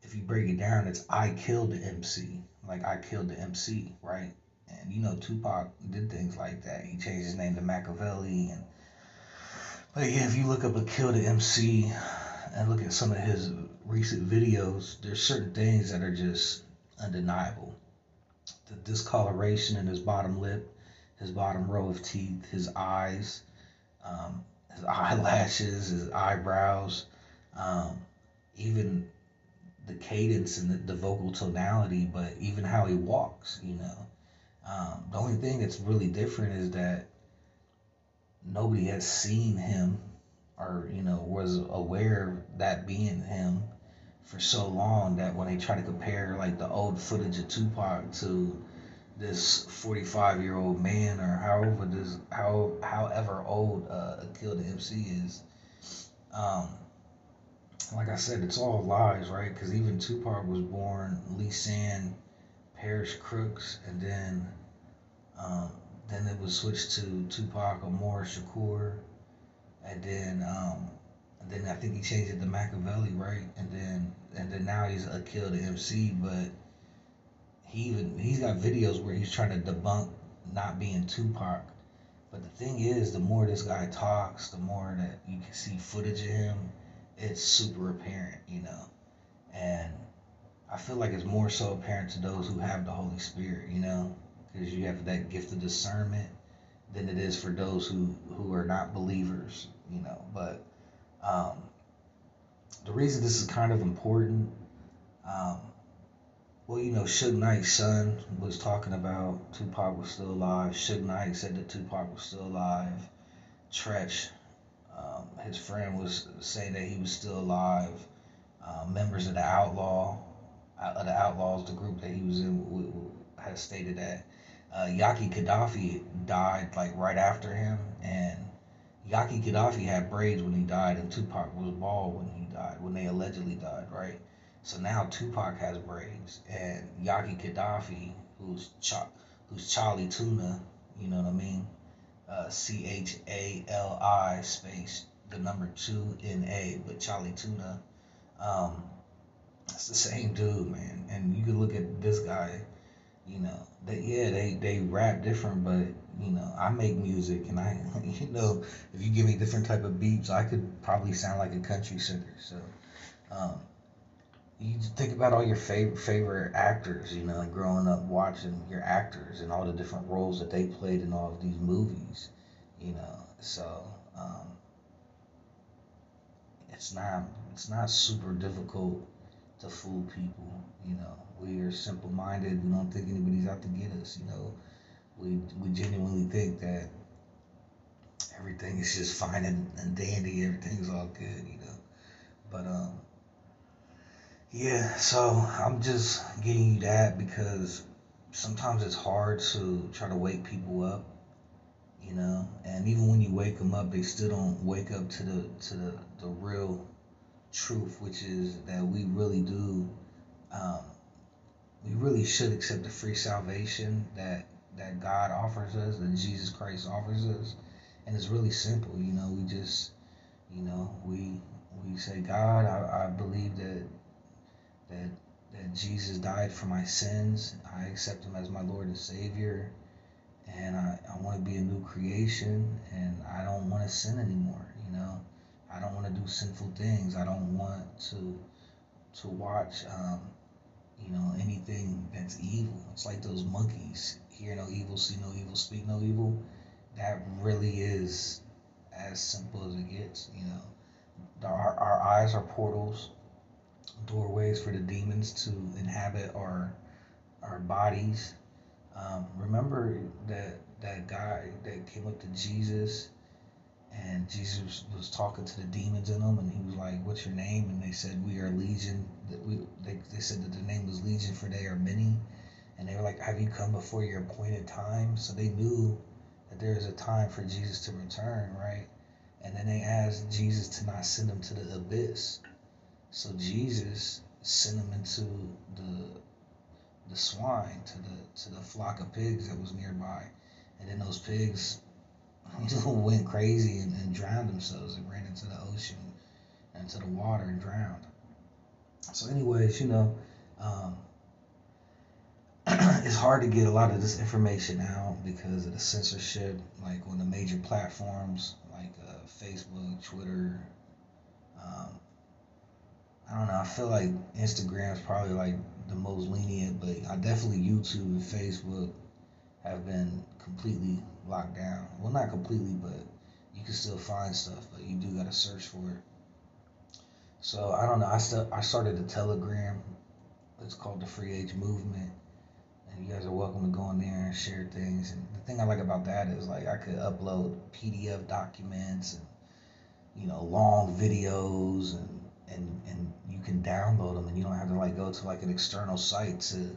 if 0.02 0.14
you 0.14 0.22
break 0.22 0.48
it 0.48 0.58
down, 0.58 0.86
it's 0.86 1.04
I 1.08 1.30
killed 1.30 1.70
the 1.72 1.82
MC. 1.82 2.42
Like 2.66 2.84
I 2.84 2.96
killed 2.96 3.28
the 3.28 3.38
MC, 3.38 3.94
right? 4.02 4.32
And 4.68 4.92
you 4.92 5.00
know 5.00 5.16
Tupac 5.16 5.68
did 5.90 6.10
things 6.10 6.36
like 6.36 6.62
that. 6.64 6.84
He 6.84 6.96
changed 6.96 7.24
his 7.24 7.34
name 7.34 7.54
to 7.56 7.60
Machiavelli 7.60 8.50
and 8.50 8.64
but 9.94 10.08
yeah, 10.08 10.24
if 10.24 10.34
you 10.34 10.46
look 10.46 10.64
up 10.64 10.74
Akil 10.74 11.12
the 11.12 11.26
MC 11.26 11.92
and 12.54 12.70
look 12.70 12.80
at 12.80 12.94
some 12.94 13.12
of 13.12 13.18
his 13.18 13.50
recent 13.84 14.28
videos, 14.28 14.98
there's 15.02 15.22
certain 15.22 15.52
things 15.52 15.90
that 15.90 16.02
are 16.02 16.14
just 16.14 16.62
undeniable. 16.98 17.74
The 18.68 18.76
discoloration 18.76 19.76
in 19.76 19.86
his 19.86 20.00
bottom 20.00 20.40
lip, 20.40 20.74
his 21.16 21.30
bottom 21.30 21.70
row 21.70 21.90
of 21.90 22.02
teeth, 22.02 22.50
his 22.50 22.70
eyes, 22.74 23.42
um, 24.02 24.42
his 24.74 24.84
eyelashes, 24.84 25.88
his 25.88 26.10
eyebrows, 26.10 27.06
um, 27.56 28.00
even 28.56 29.08
the 29.86 29.94
cadence 29.94 30.58
and 30.58 30.70
the, 30.70 30.76
the, 30.76 30.94
vocal 30.94 31.32
tonality, 31.32 32.04
but 32.04 32.32
even 32.38 32.64
how 32.64 32.86
he 32.86 32.94
walks, 32.94 33.58
you 33.62 33.74
know. 33.74 34.06
Um, 34.66 35.04
the 35.10 35.18
only 35.18 35.34
thing 35.34 35.58
that's 35.58 35.80
really 35.80 36.06
different 36.06 36.52
is 36.52 36.70
that 36.70 37.06
nobody 38.44 38.86
has 38.86 39.06
seen 39.06 39.56
him 39.56 40.00
or, 40.56 40.88
you 40.92 41.02
know, 41.02 41.18
was 41.18 41.56
aware 41.56 42.28
of 42.28 42.58
that 42.58 42.86
being 42.86 43.22
him 43.22 43.64
for 44.24 44.38
so 44.38 44.68
long 44.68 45.16
that 45.16 45.34
when 45.34 45.48
they 45.48 45.56
try 45.56 45.76
to 45.76 45.82
compare 45.82 46.36
like 46.36 46.58
the 46.58 46.68
old 46.68 47.00
footage 47.00 47.38
of 47.38 47.48
Tupac 47.48 48.12
to 48.12 48.62
this 49.22 49.64
45 49.64 50.42
year 50.42 50.56
old 50.56 50.82
man 50.82 51.20
or 51.20 51.36
however 51.36 51.86
this 51.86 52.18
how 52.32 52.72
however 52.82 53.42
old 53.46 53.88
uh 53.88 54.16
Akil 54.22 54.56
the 54.56 54.64
MC 54.64 54.96
is 55.24 55.42
um 56.32 56.68
like 57.94 58.08
I 58.08 58.16
said 58.16 58.42
it's 58.42 58.58
all 58.58 58.82
lies 58.82 59.28
right 59.28 59.54
because 59.54 59.72
even 59.72 60.00
Tupac 60.00 60.46
was 60.46 60.60
born 60.60 61.20
Lesane 61.36 62.12
Parish 62.76 63.14
Crooks 63.14 63.78
and 63.86 64.00
then 64.00 64.48
um 65.38 65.70
then 66.08 66.26
it 66.26 66.38
was 66.40 66.58
switched 66.58 66.90
to 66.96 67.24
Tupac 67.30 67.84
Amaru 67.84 68.24
Shakur 68.24 68.94
and 69.84 70.02
then 70.02 70.44
um 70.48 70.90
and 71.40 71.50
then 71.50 71.70
I 71.70 71.74
think 71.74 71.94
he 71.94 72.02
changed 72.02 72.30
it 72.30 72.40
to 72.40 72.46
Machiavelli, 72.46 73.10
right? 73.10 73.42
And 73.56 73.70
then 73.70 74.12
and 74.36 74.50
then 74.50 74.64
now 74.64 74.86
he's 74.86 75.06
Akil 75.06 75.50
the 75.50 75.58
MC, 75.58 76.10
but 76.10 76.50
he 77.72 77.88
even 77.88 78.18
he's 78.18 78.38
got 78.38 78.56
videos 78.56 79.02
where 79.02 79.14
he's 79.14 79.32
trying 79.32 79.48
to 79.50 79.72
debunk 79.72 80.10
not 80.52 80.78
being 80.78 81.06
Tupac. 81.06 81.62
But 82.30 82.42
the 82.42 82.48
thing 82.50 82.80
is, 82.80 83.12
the 83.12 83.18
more 83.18 83.46
this 83.46 83.62
guy 83.62 83.86
talks, 83.86 84.48
the 84.48 84.58
more 84.58 84.94
that 84.98 85.18
you 85.26 85.40
can 85.40 85.52
see 85.52 85.78
footage 85.78 86.20
of 86.20 86.26
him, 86.26 86.70
it's 87.16 87.42
super 87.42 87.90
apparent, 87.90 88.40
you 88.46 88.60
know. 88.60 88.88
And 89.54 89.90
I 90.70 90.76
feel 90.76 90.96
like 90.96 91.12
it's 91.12 91.24
more 91.24 91.48
so 91.48 91.72
apparent 91.72 92.10
to 92.10 92.20
those 92.20 92.46
who 92.46 92.58
have 92.58 92.84
the 92.84 92.90
Holy 92.90 93.18
Spirit, 93.18 93.70
you 93.70 93.80
know, 93.80 94.14
because 94.52 94.72
you 94.72 94.86
have 94.86 95.04
that 95.06 95.30
gift 95.30 95.52
of 95.52 95.60
discernment 95.60 96.28
than 96.92 97.08
it 97.08 97.18
is 97.18 97.40
for 97.40 97.50
those 97.50 97.86
who 97.86 98.14
who 98.36 98.52
are 98.52 98.64
not 98.66 98.92
believers, 98.92 99.68
you 99.90 100.00
know. 100.00 100.22
But 100.34 100.62
um, 101.22 101.62
the 102.84 102.92
reason 102.92 103.22
this 103.22 103.40
is 103.40 103.46
kind 103.46 103.72
of 103.72 103.80
important, 103.80 104.52
um, 105.26 105.58
well, 106.72 106.80
you 106.80 106.90
know, 106.90 107.02
Suge 107.02 107.34
Knight's 107.34 107.70
son 107.70 108.16
was 108.38 108.56
talking 108.56 108.94
about 108.94 109.52
Tupac 109.52 109.98
was 109.98 110.10
still 110.10 110.30
alive. 110.30 110.72
Suge 110.72 111.02
Knight 111.02 111.36
said 111.36 111.54
that 111.56 111.68
Tupac 111.68 112.10
was 112.14 112.22
still 112.22 112.46
alive. 112.46 113.10
Treach, 113.70 114.28
um, 114.96 115.28
his 115.44 115.58
friend, 115.58 115.98
was 115.98 116.26
saying 116.40 116.72
that 116.72 116.84
he 116.84 116.96
was 116.96 117.12
still 117.12 117.38
alive. 117.38 117.92
Uh, 118.66 118.86
members 118.88 119.26
of 119.26 119.34
the 119.34 119.42
Outlaw, 119.42 120.16
uh, 120.80 120.94
of 120.96 121.04
the 121.04 121.12
Outlaws, 121.12 121.66
the 121.66 121.74
group 121.74 122.00
that 122.00 122.10
he 122.10 122.22
was 122.22 122.40
in, 122.40 123.10
has 123.36 123.60
stated 123.60 123.98
that 123.98 124.24
uh, 124.72 124.86
Yaki 124.86 125.30
Kadafi 125.30 126.02
died 126.24 126.74
like 126.74 126.96
right 126.96 127.18
after 127.18 127.52
him, 127.52 127.80
and 128.02 128.48
Yaki 129.06 129.44
Kadafi 129.44 129.84
had 129.84 130.08
braids 130.08 130.42
when 130.42 130.54
he 130.54 130.62
died, 130.62 130.96
and 130.96 131.12
Tupac 131.12 131.54
was 131.54 131.70
bald 131.72 132.16
when 132.16 132.28
he 132.34 132.46
died, 132.46 132.80
when 132.80 132.94
they 132.94 133.04
allegedly 133.04 133.56
died, 133.56 133.88
right? 133.90 134.18
So 134.62 134.78
now 134.78 135.06
Tupac 135.10 135.58
has 135.58 135.78
braids, 135.78 136.40
and 136.48 136.88
Yaki 137.02 137.36
Kadafi, 137.38 138.12
who's 138.38 138.70
Ch- 138.80 138.94
who's 139.50 139.68
Charlie 139.70 140.08
Tuna, 140.08 140.60
you 141.00 141.08
know 141.08 141.16
what 141.16 141.26
I 141.26 141.32
mean? 141.32 141.66
Uh, 142.28 142.48
C 142.48 142.86
H 142.86 143.16
A 143.28 143.64
L 143.68 143.98
I 144.00 144.40
space 144.42 145.04
the 145.30 145.38
number 145.38 145.68
two 145.76 146.16
N 146.22 146.44
A, 146.48 146.80
but 146.86 147.00
Charlie 147.00 147.32
Tuna. 147.32 147.80
Um, 148.40 148.84
it's 149.72 149.88
the 149.88 149.94
same 149.94 150.34
dude, 150.34 150.70
man. 150.70 151.06
And 151.10 151.36
you 151.36 151.44
can 151.44 151.58
look 151.60 151.74
at 151.74 152.00
this 152.00 152.20
guy, 152.20 152.60
you 153.26 153.38
know, 153.40 153.66
that 153.86 154.02
yeah, 154.02 154.30
they 154.30 154.54
they 154.60 154.80
rap 154.80 155.22
different, 155.22 155.64
but 155.64 155.86
you 156.20 156.30
know, 156.30 156.54
I 156.58 156.68
make 156.70 156.96
music, 156.96 157.48
and 157.48 157.58
I, 157.58 157.78
you 158.04 158.28
know, 158.28 158.62
if 158.94 159.02
you 159.02 159.10
give 159.10 159.26
me 159.26 159.34
different 159.34 159.66
type 159.66 159.84
of 159.84 159.98
beats, 160.00 160.30
I 160.30 160.44
could 160.44 160.82
probably 160.82 161.12
sound 161.14 161.38
like 161.38 161.54
a 161.54 161.60
country 161.60 161.98
singer. 161.98 162.34
So, 162.40 162.56
um, 163.30 163.60
you 164.62 164.78
think 164.96 165.12
about 165.12 165.32
all 165.32 165.42
your 165.42 165.56
favorite 165.56 165.98
favorite 165.98 166.54
actors, 166.54 167.12
you 167.12 167.22
know, 167.24 167.44
growing 167.46 167.86
up 167.88 168.02
watching 168.02 168.66
your 168.68 168.82
actors 168.82 169.40
and 169.40 169.52
all 169.52 169.64
the 169.64 169.72
different 169.72 170.08
roles 170.08 170.38
that 170.38 170.50
they 170.50 170.64
played 170.66 171.02
in 171.02 171.12
all 171.12 171.30
of 171.32 171.40
these 171.40 171.58
movies, 171.58 172.28
you 172.80 172.92
know. 172.92 173.26
So, 173.40 173.84
um, 174.16 174.46
it's 176.72 176.92
not 176.92 177.22
it's 177.52 177.68
not 177.68 177.88
super 177.90 178.32
difficult 178.32 179.00
to 179.60 179.68
fool 179.68 180.02
people, 180.14 180.62
you 180.84 180.94
know. 180.94 181.16
We 181.38 181.60
are 181.60 181.70
simple 181.70 182.10
minded. 182.10 182.62
We 182.64 182.70
don't 182.70 182.90
think 182.92 183.08
anybody's 183.08 183.46
out 183.46 183.62
to 183.62 183.68
get 183.68 183.92
us, 183.92 184.18
you 184.20 184.26
know 184.26 184.54
we 185.18 185.38
we 185.60 185.68
genuinely 185.70 186.24
think 186.24 186.60
that 186.60 186.88
everything 188.38 188.78
is 188.78 188.94
just 188.94 189.18
fine 189.18 189.44
and, 189.44 189.70
and 189.78 189.94
dandy, 189.94 190.44
everything's 190.44 190.88
all 190.88 191.06
good, 191.06 191.46
you 191.46 191.56
know. 191.58 191.76
But 192.50 192.66
um, 192.66 193.00
Yeah, 194.52 194.96
so 194.96 195.46
I'm 195.48 195.80
just 195.80 196.22
getting 196.42 196.74
you 196.74 196.80
that 196.80 197.16
because 197.16 197.82
sometimes 198.32 198.82
it's 198.82 198.94
hard 198.94 199.40
to 199.54 199.88
try 199.94 200.10
to 200.10 200.14
wake 200.14 200.44
people 200.44 200.84
up, 200.84 201.06
you 202.02 202.12
know, 202.14 202.46
and 202.64 202.86
even 202.86 203.08
when 203.08 203.22
you 203.22 203.32
wake 203.32 203.58
them 203.58 203.72
up, 203.74 203.90
they 203.90 204.02
still 204.02 204.28
don't 204.28 204.62
wake 204.62 204.90
up 204.90 205.08
to 205.08 205.22
the 205.22 205.48
to 205.68 205.74
the, 205.74 205.94
the 206.20 206.26
real 206.26 206.86
truth, 207.52 207.96
which 208.00 208.22
is 208.22 208.58
that 208.66 208.84
we 208.86 209.04
really 209.04 209.40
do, 209.40 209.88
um, 210.52 210.84
we 211.82 211.94
really 211.94 212.24
should 212.24 212.52
accept 212.52 212.84
the 212.84 212.90
free 212.90 213.14
salvation 213.14 214.06
that 214.16 214.44
that 214.76 215.00
God 215.00 215.30
offers 215.30 215.76
us, 215.76 215.96
that 215.96 216.14
Jesus 216.14 216.50
Christ 216.50 216.88
offers 216.88 217.24
us, 217.26 217.56
and 218.06 218.14
it's 218.14 218.28
really 218.28 218.50
simple, 218.50 218.98
you 218.98 219.14
know. 219.14 219.28
We 219.28 219.44
just, 219.44 219.92
you 220.50 220.62
know, 220.62 220.94
we 221.04 221.40
we 221.84 221.96
say, 221.98 222.20
God, 222.20 222.66
I, 222.66 223.06
I 223.06 223.10
believe 223.10 223.56
that 223.56 223.82
that 224.92 225.10
that 225.52 225.74
Jesus 225.74 226.18
died 226.18 226.52
for 226.52 226.66
my 226.66 226.84
sins. 226.84 227.56
I 227.76 227.84
accept 227.84 228.24
him 228.24 228.36
as 228.36 228.48
my 228.48 228.62
Lord 228.62 228.86
and 228.86 228.96
Savior. 228.96 229.70
And 230.48 230.76
I, 230.76 230.98
I 231.12 231.18
want 231.18 231.38
to 231.38 231.50
be 231.50 231.56
a 231.56 231.60
new 231.60 231.82
creation 231.84 232.80
and 232.92 233.22
I 233.30 233.44
don't 233.44 233.70
want 233.70 233.82
to 233.82 233.88
sin 233.88 234.18
anymore, 234.18 234.66
you 234.84 234.96
know. 234.96 235.20
I 235.70 235.78
don't 235.78 235.94
want 235.94 236.06
to 236.06 236.20
do 236.20 236.26
sinful 236.26 236.72
things. 236.76 237.16
I 237.16 237.24
don't 237.24 237.56
want 237.56 237.84
to 238.10 238.38
to 239.20 239.28
watch 239.28 239.84
um, 239.90 240.20
you 240.98 241.10
know, 241.10 241.32
anything 241.40 242.08
that's 242.14 242.38
evil. 242.40 242.74
It's 242.92 243.06
like 243.06 243.22
those 243.22 243.44
monkeys. 243.44 244.18
Hear 244.30 244.54
no 244.54 244.68
evil, 244.70 244.96
see 244.96 245.16
no 245.16 245.32
evil, 245.38 245.56
speak 245.56 245.86
no 245.86 246.00
evil. 246.02 246.42
That 246.96 247.22
really 247.38 247.80
is 247.80 248.40
as 248.92 249.20
simple 249.20 249.66
as 249.68 249.74
it 249.74 249.90
gets, 249.90 250.28
you 250.34 250.44
know. 250.44 251.48
Our, 251.48 251.76
our 251.78 252.00
eyes 252.02 252.34
are 252.34 252.42
portals 252.42 253.10
doorways 254.06 254.62
for 254.62 254.70
the 254.70 254.78
demons 254.78 255.32
to 255.44 255.50
inhabit 255.78 256.34
our 256.34 256.74
our 257.42 257.58
bodies. 257.58 258.34
Um, 258.94 259.26
remember 259.36 259.98
that 260.28 260.58
that 260.80 261.06
guy 261.06 261.50
that 261.64 261.86
came 261.86 262.06
up 262.06 262.20
to 262.20 262.26
Jesus, 262.28 263.08
and 263.92 264.28
Jesus 264.28 264.84
was 264.94 265.10
talking 265.10 265.44
to 265.44 265.60
the 265.60 265.66
demons 265.66 266.10
in 266.10 266.20
them, 266.20 266.38
and 266.38 266.50
he 266.52 266.60
was 266.62 266.74
like, 266.76 267.04
"What's 267.04 267.24
your 267.24 267.34
name?" 267.34 267.70
And 267.70 267.82
they 267.82 267.92
said, 267.92 268.24
"We 268.24 268.38
are 268.40 268.50
Legion." 268.50 269.08
That 269.30 269.44
we 269.46 269.66
they, 269.82 269.98
they 270.12 270.20
said 270.20 270.42
that 270.44 270.52
the 270.52 270.62
name 270.62 270.86
was 270.86 271.02
Legion, 271.02 271.34
for 271.34 271.46
they 271.46 271.66
are 271.66 271.76
many. 271.76 272.16
And 272.78 272.88
they 272.88 272.96
were 272.96 273.02
like, 273.02 273.20
"Have 273.20 273.40
you 273.40 273.48
come 273.48 273.72
before 273.72 274.04
your 274.04 274.20
appointed 274.20 274.66
time?" 274.66 275.16
So 275.16 275.32
they 275.32 275.48
knew 275.48 275.98
that 276.50 276.60
there 276.60 276.76
is 276.76 276.86
a 276.86 276.92
time 276.92 277.28
for 277.28 277.42
Jesus 277.42 277.84
to 277.86 277.92
return, 277.92 278.54
right? 278.58 278.86
And 279.42 279.56
then 279.56 279.66
they 279.66 279.82
asked 279.82 280.30
Jesus 280.30 280.68
to 280.78 280.86
not 280.86 281.04
send 281.04 281.28
them 281.28 281.40
to 281.40 281.54
the 281.54 281.76
abyss 281.76 282.40
so 283.12 283.30
Jesus 283.36 284.22
sent 284.40 284.78
him 284.78 284.92
into 284.94 285.20
the 285.76 286.20
the 287.10 287.16
swine 287.16 287.82
to 287.84 287.98
the 287.98 288.42
to 288.42 288.50
the 288.50 288.60
flock 288.60 289.00
of 289.00 289.12
pigs 289.12 289.48
that 289.48 289.60
was 289.60 289.74
nearby, 289.74 290.24
and 290.80 290.88
then 290.88 290.98
those 290.98 291.18
pigs 291.18 291.80
went 292.86 293.26
crazy 293.26 293.80
and, 293.80 293.92
and 293.92 294.14
drowned 294.14 294.48
themselves 294.48 294.96
and 294.96 295.08
ran 295.10 295.26
into 295.26 295.46
the 295.46 295.60
ocean, 295.72 295.96
into 296.74 296.98
the 296.98 297.06
water 297.06 297.44
and 297.44 297.60
drowned. 297.60 298.06
So, 299.12 299.30
anyways, 299.30 299.80
you 299.80 299.88
know, 299.88 300.16
um, 300.58 300.96
it's 302.66 303.16
hard 303.16 303.42
to 303.42 303.48
get 303.48 303.66
a 303.66 303.70
lot 303.70 303.90
of 303.90 304.00
this 304.00 304.20
information 304.20 304.80
out 304.80 305.18
because 305.22 305.66
of 305.66 305.74
the 305.74 305.78
censorship, 305.78 306.58
like 306.82 307.06
on 307.08 307.18
the 307.18 307.24
major 307.24 307.58
platforms 307.58 308.54
like 308.72 308.92
uh, 309.06 309.12
Facebook, 309.44 310.02
Twitter, 310.02 310.58
um, 311.62 312.00
I 313.30 313.38
don't 313.38 313.46
know. 313.46 313.60
I 313.60 313.64
feel 313.64 313.88
like 313.88 314.10
Instagram's 314.34 315.00
probably 315.00 315.34
like 315.34 315.54
the 315.88 315.94
most 315.94 316.28
lenient, 316.28 316.80
but 316.80 317.10
I 317.10 317.16
definitely 317.16 317.58
YouTube 317.58 318.04
and 318.04 318.22
Facebook 318.22 318.92
have 319.64 319.86
been 319.86 320.24
completely 320.42 321.02
locked 321.26 321.56
down. 321.56 321.86
Well, 321.98 322.12
not 322.12 322.30
completely, 322.30 322.74
but 322.74 323.06
you 323.54 323.64
can 323.64 323.74
still 323.74 323.98
find 323.98 324.34
stuff, 324.34 324.66
but 324.72 324.82
you 324.82 324.96
do 324.96 325.16
gotta 325.16 325.32
search 325.32 325.66
for 325.66 325.88
it. 325.90 326.02
So 327.40 327.72
I 327.72 327.86
don't 327.86 328.00
know. 328.00 328.06
I 328.06 328.18
still 328.18 328.48
I 328.52 328.60
started 328.60 328.98
a 328.98 329.02
Telegram. 329.02 329.82
It's 330.64 330.74
called 330.74 331.02
the 331.02 331.06
Free 331.06 331.34
Age 331.34 331.54
Movement, 331.54 332.10
and 332.90 333.04
you 333.04 333.12
guys 333.12 333.26
are 333.26 333.32
welcome 333.32 333.64
to 333.64 333.76
go 333.76 333.90
in 333.90 333.98
there 333.98 334.26
and 334.26 334.34
share 334.34 334.68
things. 334.72 335.10
And 335.10 335.26
the 335.34 335.40
thing 335.40 335.60
I 335.60 335.64
like 335.64 335.80
about 335.80 336.04
that 336.04 336.28
is 336.28 336.46
like 336.46 336.68
I 336.68 336.76
could 336.76 336.96
upload 336.96 337.58
PDF 337.72 338.28
documents 338.28 339.14
and 339.14 339.26
you 340.14 340.28
know 340.28 340.42
long 340.44 340.94
videos 340.96 341.96
and 341.96 342.21
and 342.54 342.80
and 342.86 343.12
you 343.28 343.38
can 343.40 343.62
download 343.62 344.14
them 344.14 344.28
and 344.28 344.36
you 344.36 344.44
don't 344.44 344.56
have 344.56 344.68
to 344.68 344.74
like 344.74 344.96
go 344.96 345.12
to 345.12 345.26
like 345.26 345.42
an 345.42 345.50
external 345.50 345.96
site 345.96 346.40
to 346.40 346.76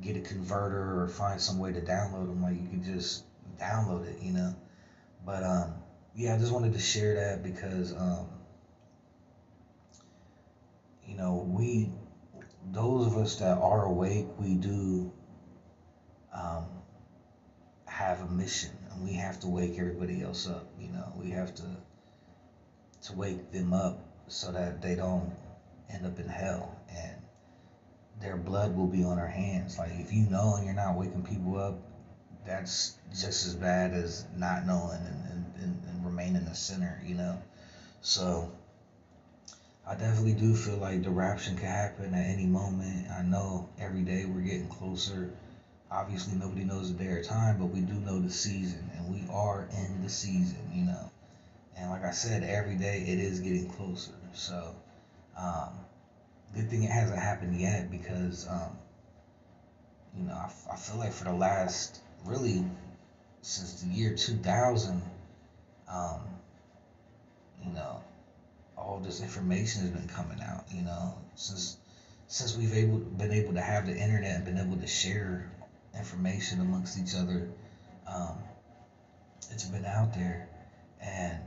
get 0.00 0.16
a 0.16 0.20
converter 0.20 1.00
or 1.00 1.08
find 1.08 1.40
some 1.40 1.58
way 1.58 1.72
to 1.72 1.80
download 1.80 2.26
them 2.26 2.42
like 2.42 2.54
you 2.54 2.68
can 2.68 2.82
just 2.82 3.24
download 3.58 4.06
it 4.06 4.20
you 4.20 4.32
know? 4.32 4.54
But 5.24 5.44
um 5.44 5.74
yeah 6.14 6.34
i 6.34 6.38
just 6.38 6.52
wanted 6.52 6.72
to 6.72 6.78
share 6.78 7.14
that 7.14 7.42
because 7.42 7.92
um 7.92 8.26
you 11.06 11.16
know 11.16 11.46
we 11.48 11.90
those 12.72 13.06
of 13.06 13.16
us 13.16 13.36
that 13.36 13.56
are 13.58 13.84
awake 13.84 14.26
we 14.38 14.54
do 14.54 15.12
um 16.32 16.64
have 17.86 18.20
a 18.22 18.26
mission 18.26 18.70
and 18.90 19.04
we 19.04 19.12
have 19.12 19.38
to 19.38 19.48
wake 19.48 19.78
everybody 19.78 20.22
else 20.22 20.48
up 20.48 20.66
you 20.80 20.88
know? 20.88 21.12
We 21.16 21.30
have 21.30 21.54
to 21.56 21.62
to 23.02 23.12
wake 23.12 23.50
them 23.50 23.72
up 23.72 24.11
so 24.28 24.52
that 24.52 24.80
they 24.82 24.94
don't 24.94 25.30
end 25.90 26.06
up 26.06 26.18
in 26.18 26.28
hell 26.28 26.74
and 26.90 27.16
their 28.20 28.36
blood 28.36 28.76
will 28.76 28.86
be 28.86 29.04
on 29.04 29.18
our 29.18 29.26
hands. 29.26 29.78
Like 29.78 29.92
if 29.98 30.12
you 30.12 30.24
know 30.30 30.54
and 30.56 30.64
you're 30.64 30.74
not 30.74 30.96
waking 30.96 31.24
people 31.24 31.58
up, 31.58 31.78
that's 32.46 32.98
just 33.10 33.46
as 33.46 33.54
bad 33.54 33.92
as 33.92 34.26
not 34.36 34.66
knowing 34.66 34.98
and, 34.98 35.52
and, 35.62 35.82
and 35.88 36.04
remaining 36.04 36.42
a 36.42 36.54
sinner, 36.54 37.00
you 37.04 37.14
know? 37.14 37.40
So 38.00 38.50
I 39.86 39.94
definitely 39.94 40.34
do 40.34 40.54
feel 40.54 40.76
like 40.76 41.02
the 41.02 41.10
rapture 41.10 41.54
can 41.54 41.66
happen 41.66 42.14
at 42.14 42.26
any 42.26 42.46
moment. 42.46 43.10
I 43.10 43.22
know 43.22 43.68
every 43.78 44.02
day 44.02 44.24
we're 44.24 44.40
getting 44.40 44.68
closer. 44.68 45.30
Obviously, 45.90 46.38
nobody 46.38 46.64
knows 46.64 46.92
the 46.92 47.02
day 47.02 47.10
or 47.10 47.22
time, 47.22 47.58
but 47.58 47.66
we 47.66 47.80
do 47.80 47.94
know 47.94 48.18
the 48.18 48.30
season, 48.30 48.90
and 48.96 49.12
we 49.12 49.28
are 49.30 49.68
in 49.76 50.02
the 50.02 50.08
season, 50.08 50.70
you 50.72 50.84
know. 50.84 51.10
And 51.76 51.90
like 51.90 52.04
I 52.04 52.10
said, 52.10 52.42
every 52.42 52.76
day 52.76 53.02
it 53.06 53.18
is 53.18 53.40
getting 53.40 53.68
closer. 53.68 54.12
So, 54.34 54.74
um, 55.36 55.70
good 56.54 56.68
thing 56.68 56.82
it 56.82 56.90
hasn't 56.90 57.18
happened 57.18 57.58
yet 57.58 57.90
because, 57.90 58.46
um, 58.48 58.76
you 60.16 60.24
know, 60.24 60.38
I, 60.70 60.76
feel 60.76 60.96
like 60.96 61.12
for 61.12 61.24
the 61.24 61.32
last 61.32 62.00
really 62.24 62.64
since 63.40 63.82
the 63.82 63.88
year 63.88 64.14
2000, 64.14 65.02
um, 65.88 66.20
you 67.64 67.72
know, 67.72 68.02
all 68.76 68.98
this 68.98 69.20
information 69.20 69.82
has 69.82 69.90
been 69.90 70.08
coming 70.08 70.40
out. 70.42 70.64
You 70.70 70.82
know, 70.82 71.14
since 71.34 71.78
since 72.26 72.56
we've 72.56 72.74
able 72.74 72.98
been 72.98 73.32
able 73.32 73.54
to 73.54 73.60
have 73.60 73.86
the 73.86 73.96
internet 73.96 74.36
and 74.36 74.44
been 74.44 74.58
able 74.58 74.76
to 74.76 74.86
share 74.86 75.50
information 75.96 76.60
amongst 76.60 76.98
each 76.98 77.14
other, 77.14 77.48
um, 78.06 78.38
it's 79.50 79.64
been 79.64 79.84
out 79.84 80.14
there, 80.14 80.48
and 81.00 81.38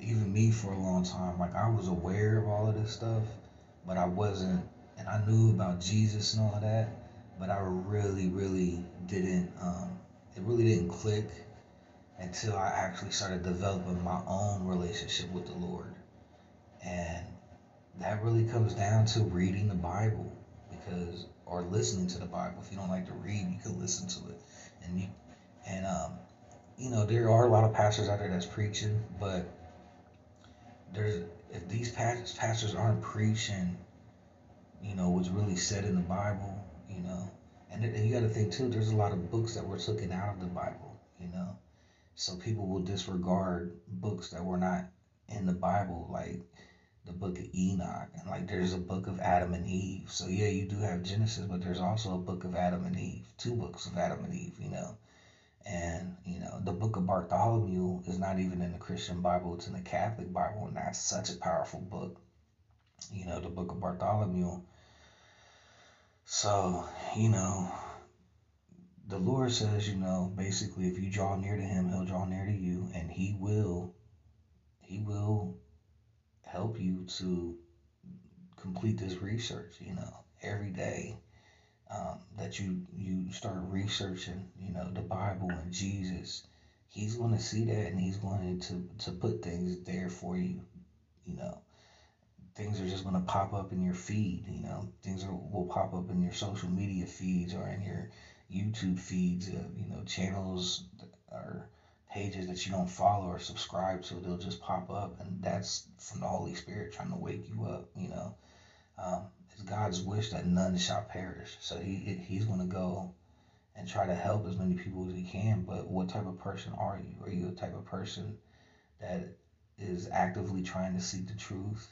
even 0.00 0.32
me 0.32 0.50
for 0.50 0.72
a 0.72 0.78
long 0.78 1.04
time, 1.04 1.38
like 1.38 1.54
I 1.54 1.68
was 1.68 1.88
aware 1.88 2.38
of 2.38 2.48
all 2.48 2.68
of 2.68 2.74
this 2.74 2.92
stuff, 2.92 3.22
but 3.86 3.96
I 3.96 4.04
wasn't, 4.04 4.64
and 4.98 5.08
I 5.08 5.24
knew 5.26 5.50
about 5.50 5.80
Jesus 5.80 6.34
and 6.34 6.42
all 6.42 6.54
of 6.54 6.62
that, 6.62 6.88
but 7.38 7.50
I 7.50 7.58
really, 7.60 8.28
really 8.28 8.84
didn't. 9.06 9.50
Um, 9.60 9.98
it 10.36 10.42
really 10.42 10.64
didn't 10.64 10.88
click 10.88 11.28
until 12.18 12.56
I 12.56 12.68
actually 12.68 13.10
started 13.10 13.42
developing 13.42 14.02
my 14.02 14.20
own 14.26 14.66
relationship 14.66 15.30
with 15.30 15.46
the 15.46 15.54
Lord, 15.54 15.94
and 16.82 17.24
that 18.00 18.22
really 18.22 18.44
comes 18.44 18.74
down 18.74 19.06
to 19.06 19.20
reading 19.20 19.68
the 19.68 19.74
Bible, 19.74 20.30
because 20.70 21.26
or 21.46 21.62
listening 21.62 22.06
to 22.08 22.18
the 22.18 22.26
Bible. 22.26 22.56
If 22.62 22.70
you 22.72 22.78
don't 22.78 22.88
like 22.88 23.06
to 23.06 23.12
read, 23.12 23.46
you 23.48 23.58
can 23.62 23.80
listen 23.80 24.08
to 24.08 24.30
it, 24.30 24.40
and 24.84 25.00
you, 25.00 25.06
and 25.66 25.86
um, 25.86 26.12
you 26.76 26.90
know 26.90 27.04
there 27.04 27.30
are 27.30 27.46
a 27.46 27.50
lot 27.50 27.64
of 27.64 27.72
pastors 27.72 28.08
out 28.08 28.18
there 28.18 28.28
that's 28.28 28.46
preaching, 28.46 29.02
but 29.20 29.46
there's 30.92 31.24
if 31.50 31.68
these 31.68 31.90
pastors 31.90 32.74
aren't 32.74 33.00
preaching, 33.02 33.76
you 34.82 34.94
know, 34.94 35.10
what's 35.10 35.28
really 35.28 35.56
said 35.56 35.84
in 35.84 35.94
the 35.94 36.00
Bible, 36.00 36.64
you 36.88 37.00
know, 37.00 37.30
and, 37.70 37.84
and 37.84 38.04
you 38.04 38.12
got 38.12 38.26
to 38.26 38.28
think 38.28 38.52
too. 38.52 38.68
There's 38.68 38.90
a 38.90 38.96
lot 38.96 39.12
of 39.12 39.30
books 39.30 39.54
that 39.54 39.66
were 39.66 39.78
taken 39.78 40.12
out 40.12 40.34
of 40.34 40.40
the 40.40 40.46
Bible, 40.46 41.00
you 41.20 41.28
know, 41.28 41.56
so 42.16 42.34
people 42.36 42.66
will 42.66 42.80
disregard 42.80 43.78
books 43.88 44.30
that 44.30 44.44
were 44.44 44.58
not 44.58 44.84
in 45.28 45.46
the 45.46 45.52
Bible, 45.52 46.08
like 46.10 46.40
the 47.06 47.12
book 47.12 47.38
of 47.38 47.44
Enoch, 47.54 48.08
and 48.18 48.28
like 48.28 48.48
there's 48.48 48.72
a 48.72 48.78
book 48.78 49.06
of 49.06 49.20
Adam 49.20 49.54
and 49.54 49.66
Eve. 49.66 50.10
So 50.10 50.26
yeah, 50.26 50.48
you 50.48 50.66
do 50.66 50.78
have 50.80 51.02
Genesis, 51.02 51.44
but 51.44 51.62
there's 51.62 51.80
also 51.80 52.14
a 52.14 52.18
book 52.18 52.44
of 52.44 52.56
Adam 52.56 52.84
and 52.84 52.98
Eve, 52.98 53.26
two 53.38 53.54
books 53.54 53.86
of 53.86 53.96
Adam 53.96 54.24
and 54.24 54.34
Eve, 54.34 54.58
you 54.58 54.70
know. 54.70 54.96
And, 55.66 56.16
you 56.24 56.40
know, 56.40 56.60
the 56.62 56.72
book 56.72 56.96
of 56.96 57.06
Bartholomew 57.06 58.02
is 58.06 58.18
not 58.18 58.38
even 58.38 58.60
in 58.60 58.72
the 58.72 58.78
Christian 58.78 59.20
Bible, 59.22 59.54
it's 59.54 59.66
in 59.66 59.72
the 59.72 59.80
Catholic 59.80 60.32
Bible, 60.32 60.66
and 60.66 60.76
that's 60.76 60.98
such 60.98 61.30
a 61.30 61.36
powerful 61.36 61.80
book. 61.80 62.20
You 63.10 63.26
know, 63.26 63.40
the 63.40 63.48
book 63.48 63.70
of 63.70 63.80
Bartholomew 63.80 64.60
So, 66.26 66.84
you 67.16 67.28
know, 67.30 67.70
the 69.06 69.18
Lord 69.18 69.52
says, 69.52 69.88
you 69.88 69.96
know, 69.96 70.32
basically 70.34 70.86
if 70.86 70.98
you 70.98 71.10
draw 71.10 71.34
near 71.36 71.56
to 71.56 71.62
him, 71.62 71.88
he'll 71.88 72.04
draw 72.04 72.24
near 72.24 72.44
to 72.46 72.52
you 72.52 72.90
and 72.94 73.10
he 73.10 73.34
will 73.38 73.94
he 74.80 74.98
will 74.98 75.56
help 76.42 76.78
you 76.78 77.04
to 77.18 77.56
complete 78.56 78.98
this 78.98 79.16
research, 79.20 79.74
you 79.80 79.94
know, 79.94 80.24
every 80.42 80.70
day. 80.70 81.16
Um, 81.94 82.18
that 82.36 82.58
you 82.58 82.82
you 82.96 83.30
start 83.32 83.60
researching, 83.60 84.48
you 84.58 84.72
know, 84.72 84.88
the 84.90 85.02
Bible 85.02 85.50
and 85.50 85.70
Jesus, 85.72 86.42
he's 86.88 87.14
going 87.14 87.32
to 87.32 87.40
see 87.40 87.66
that 87.66 87.86
and 87.86 88.00
he's 88.00 88.16
going 88.16 88.58
to 88.60 88.88
to 89.04 89.12
put 89.12 89.42
things 89.42 89.76
there 89.84 90.08
for 90.08 90.36
you, 90.36 90.60
you 91.24 91.36
know 91.36 91.58
things 92.54 92.80
are 92.80 92.86
just 92.86 93.02
going 93.04 93.14
to 93.14 93.20
pop 93.20 93.52
up 93.52 93.72
in 93.72 93.82
your 93.82 93.94
feed. 93.94 94.46
You 94.46 94.62
know, 94.62 94.88
things 95.02 95.24
are, 95.24 95.32
will 95.32 95.66
pop 95.66 95.94
up 95.94 96.10
in 96.10 96.22
your 96.22 96.32
social 96.32 96.68
media 96.68 97.06
feeds 97.06 97.52
or 97.54 97.66
in 97.68 97.82
your 97.82 98.08
YouTube 98.52 98.98
feeds. 98.98 99.48
Uh, 99.48 99.64
you 99.76 99.86
know, 99.88 100.02
channels 100.04 100.84
or 101.32 101.68
pages 102.10 102.46
that 102.46 102.64
you 102.64 102.72
don't 102.72 102.88
follow 102.88 103.26
or 103.26 103.38
subscribe 103.38 104.02
to. 104.02 104.20
They'll 104.20 104.36
just 104.36 104.60
pop 104.60 104.90
up, 104.90 105.20
and 105.20 105.42
that's 105.42 105.82
from 105.98 106.20
the 106.20 106.28
Holy 106.28 106.54
Spirit 106.54 106.92
trying 106.92 107.10
to 107.10 107.16
wake 107.16 107.48
you 107.48 107.66
up. 107.66 107.88
You 107.96 108.08
know, 108.08 108.34
um, 108.98 109.26
it's 109.54 109.62
God's 109.62 110.02
wish 110.02 110.30
that 110.30 110.46
none 110.46 110.76
shall 110.76 111.02
perish. 111.02 111.56
So 111.60 111.78
he 111.78 112.22
he's 112.26 112.44
going 112.44 112.60
to 112.60 112.66
go 112.66 113.14
and 113.74 113.88
try 113.88 114.06
to 114.06 114.14
help 114.14 114.46
as 114.46 114.56
many 114.56 114.74
people 114.74 115.08
as 115.08 115.14
he 115.14 115.22
can. 115.22 115.62
But 115.62 115.88
what 115.88 116.08
type 116.08 116.26
of 116.26 116.38
person 116.38 116.72
are 116.78 117.00
you? 117.02 117.24
Are 117.24 117.30
you 117.30 117.48
a 117.48 117.52
type 117.52 117.74
of 117.74 117.84
person 117.84 118.38
that 119.00 119.36
is 119.78 120.08
actively 120.12 120.62
trying 120.62 120.94
to 120.94 121.00
seek 121.00 121.26
the 121.26 121.34
truth 121.34 121.88